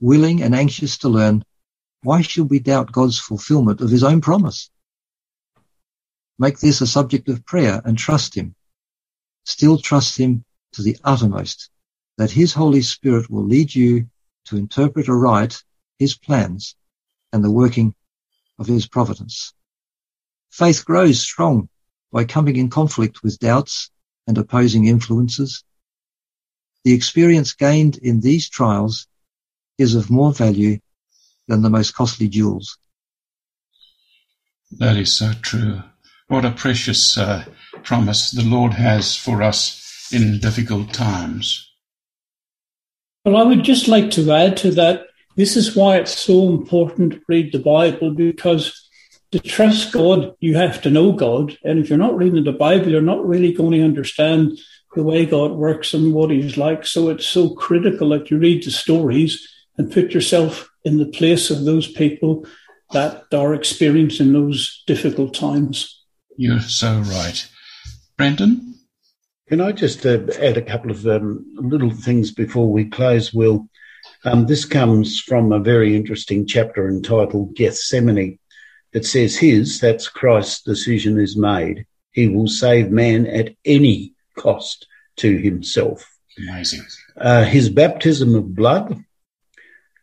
[0.00, 1.44] willing and anxious to learn,
[2.02, 4.70] why should we doubt God's fulfillment of his own promise?
[6.38, 8.54] Make this a subject of prayer and trust him.
[9.44, 11.70] Still trust him to the uttermost
[12.16, 14.08] that his Holy Spirit will lead you
[14.46, 15.62] to interpret aright
[15.98, 16.76] his plans
[17.32, 17.94] and the working
[18.58, 19.52] of his providence.
[20.50, 21.68] Faith grows strong
[22.12, 23.90] by coming in conflict with doubts
[24.26, 25.64] and opposing influences.
[26.84, 29.06] The experience gained in these trials
[29.78, 30.78] is of more value
[31.48, 32.78] than the most costly jewels.
[34.72, 35.82] That is so true.
[36.28, 37.44] What a precious uh,
[37.82, 41.70] promise the Lord has for us in difficult times.
[43.24, 45.06] Well, I would just like to add to that.
[45.36, 48.88] This is why it's so important to read the Bible because
[49.32, 51.56] to trust God, you have to know God.
[51.64, 54.58] And if you're not reading the Bible, you're not really going to understand
[54.94, 56.86] the way God works and what He's like.
[56.86, 61.50] So it's so critical that you read the stories and put yourself in the place
[61.50, 62.46] of those people
[62.92, 66.02] that are experiencing those difficult times.
[66.36, 67.48] You're so right.
[68.16, 68.74] Brenton?
[69.48, 73.68] Can I just uh, add a couple of um, little things before we close, Will?
[74.24, 78.38] Um, this comes from a very interesting chapter entitled Gethsemane.
[78.92, 81.84] It says his, that's Christ's decision is made.
[82.12, 86.08] He will save man at any cost to himself.
[86.38, 86.84] Amazing.
[87.16, 89.04] Uh, his baptism of blood,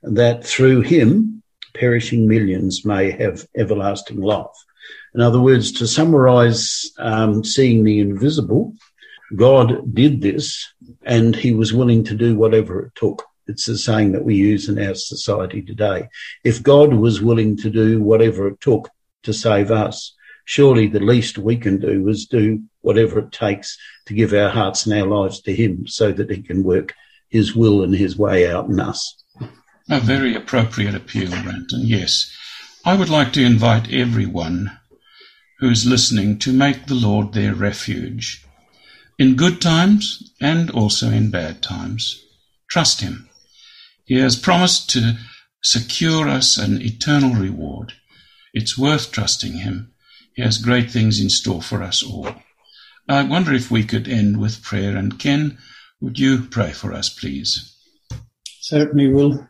[0.03, 4.47] that through him perishing millions may have everlasting life.
[5.13, 8.75] In other words, to summarize um, seeing the invisible,
[9.35, 10.67] God did this
[11.03, 14.69] and he was willing to do whatever it took It's a saying that we use
[14.69, 16.09] in our society today.
[16.43, 18.89] If God was willing to do whatever it took
[19.23, 20.15] to save us,
[20.45, 24.85] surely the least we can do is do whatever it takes to give our hearts
[24.85, 26.93] and our lives to Him so that He can work
[27.29, 29.23] His will and His way out in us.
[29.89, 31.81] A very appropriate appeal, Brenton.
[31.81, 32.31] Yes.
[32.85, 34.71] I would like to invite everyone
[35.59, 38.45] who is listening to make the Lord their refuge
[39.19, 42.25] in good times and also in bad times.
[42.69, 43.29] Trust Him.
[44.05, 45.17] He has promised to
[45.61, 47.93] secure us an eternal reward.
[48.53, 49.93] It's worth trusting Him.
[50.35, 52.35] He has great things in store for us all.
[53.11, 54.95] I wonder if we could end with prayer.
[54.95, 55.57] And Ken,
[55.99, 57.75] would you pray for us, please?
[58.59, 59.47] Certainly will.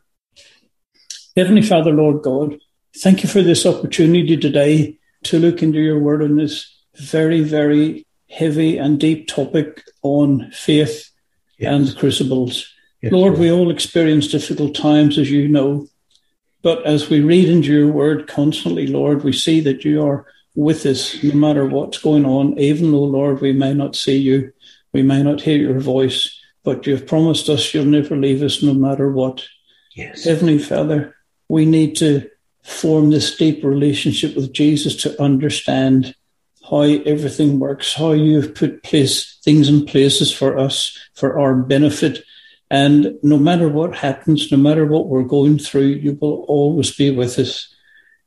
[1.35, 2.57] Heavenly Father, Lord God,
[2.97, 8.05] thank you for this opportunity today to look into your word on this very, very
[8.29, 11.09] heavy and deep topic on faith
[11.57, 11.71] yes.
[11.73, 12.67] and crucibles.
[13.01, 15.87] Yes, Lord, Lord, we all experience difficult times, as you know.
[16.61, 20.25] But as we read into your word constantly, Lord, we see that you are
[20.55, 24.51] with us no matter what's going on, even though, Lord, we may not see you,
[24.93, 28.73] we may not hear your voice, but you've promised us you'll never leave us no
[28.73, 29.45] matter what.
[29.95, 30.25] Yes.
[30.25, 31.15] Heavenly Father,
[31.47, 32.29] we need to
[32.63, 36.15] form this deep relationship with Jesus to understand
[36.69, 42.23] how everything works, how you've put place things in places for us for our benefit.
[42.69, 47.11] And no matter what happens, no matter what we're going through, you will always be
[47.11, 47.73] with us.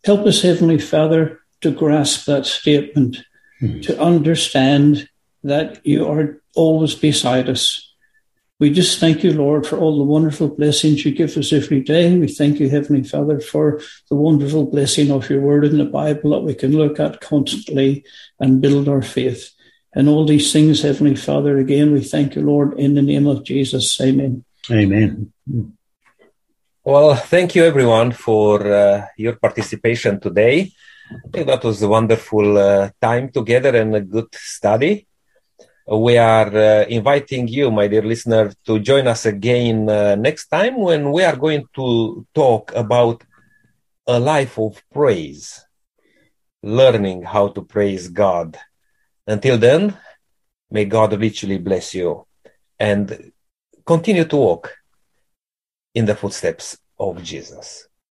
[0.05, 3.19] Help us, Heavenly Father, to grasp that statement,
[3.61, 3.81] mm-hmm.
[3.83, 5.09] to understand
[5.43, 7.93] that you are always beside us.
[8.61, 12.17] We just thank you, Lord, for all the wonderful blessings you give us every day.
[12.17, 16.31] We thank you, Heavenly Father, for the wonderful blessing of your word in the Bible
[16.31, 18.05] that we can look at constantly
[18.39, 19.51] and build our faith.
[19.93, 23.45] And all these things, Heavenly Father, again, we thank you, Lord, in the name of
[23.45, 24.01] Jesus.
[24.01, 24.45] Amen.
[24.71, 25.33] Amen.
[26.85, 30.73] Well, thank you, everyone, for uh, your participation today.
[31.15, 35.07] I think that was a wonderful uh, time together and a good study
[35.87, 40.81] we are uh, inviting you, my dear listener, to join us again uh, next time
[40.81, 43.23] when we are going to talk about
[44.07, 45.65] a life of praise,
[46.63, 48.57] learning how to praise God.
[49.27, 49.97] Until then,
[50.71, 52.27] may God richly bless you
[52.79, 53.33] and
[53.85, 54.75] continue to walk
[55.95, 57.87] in the footsteps of Jesus.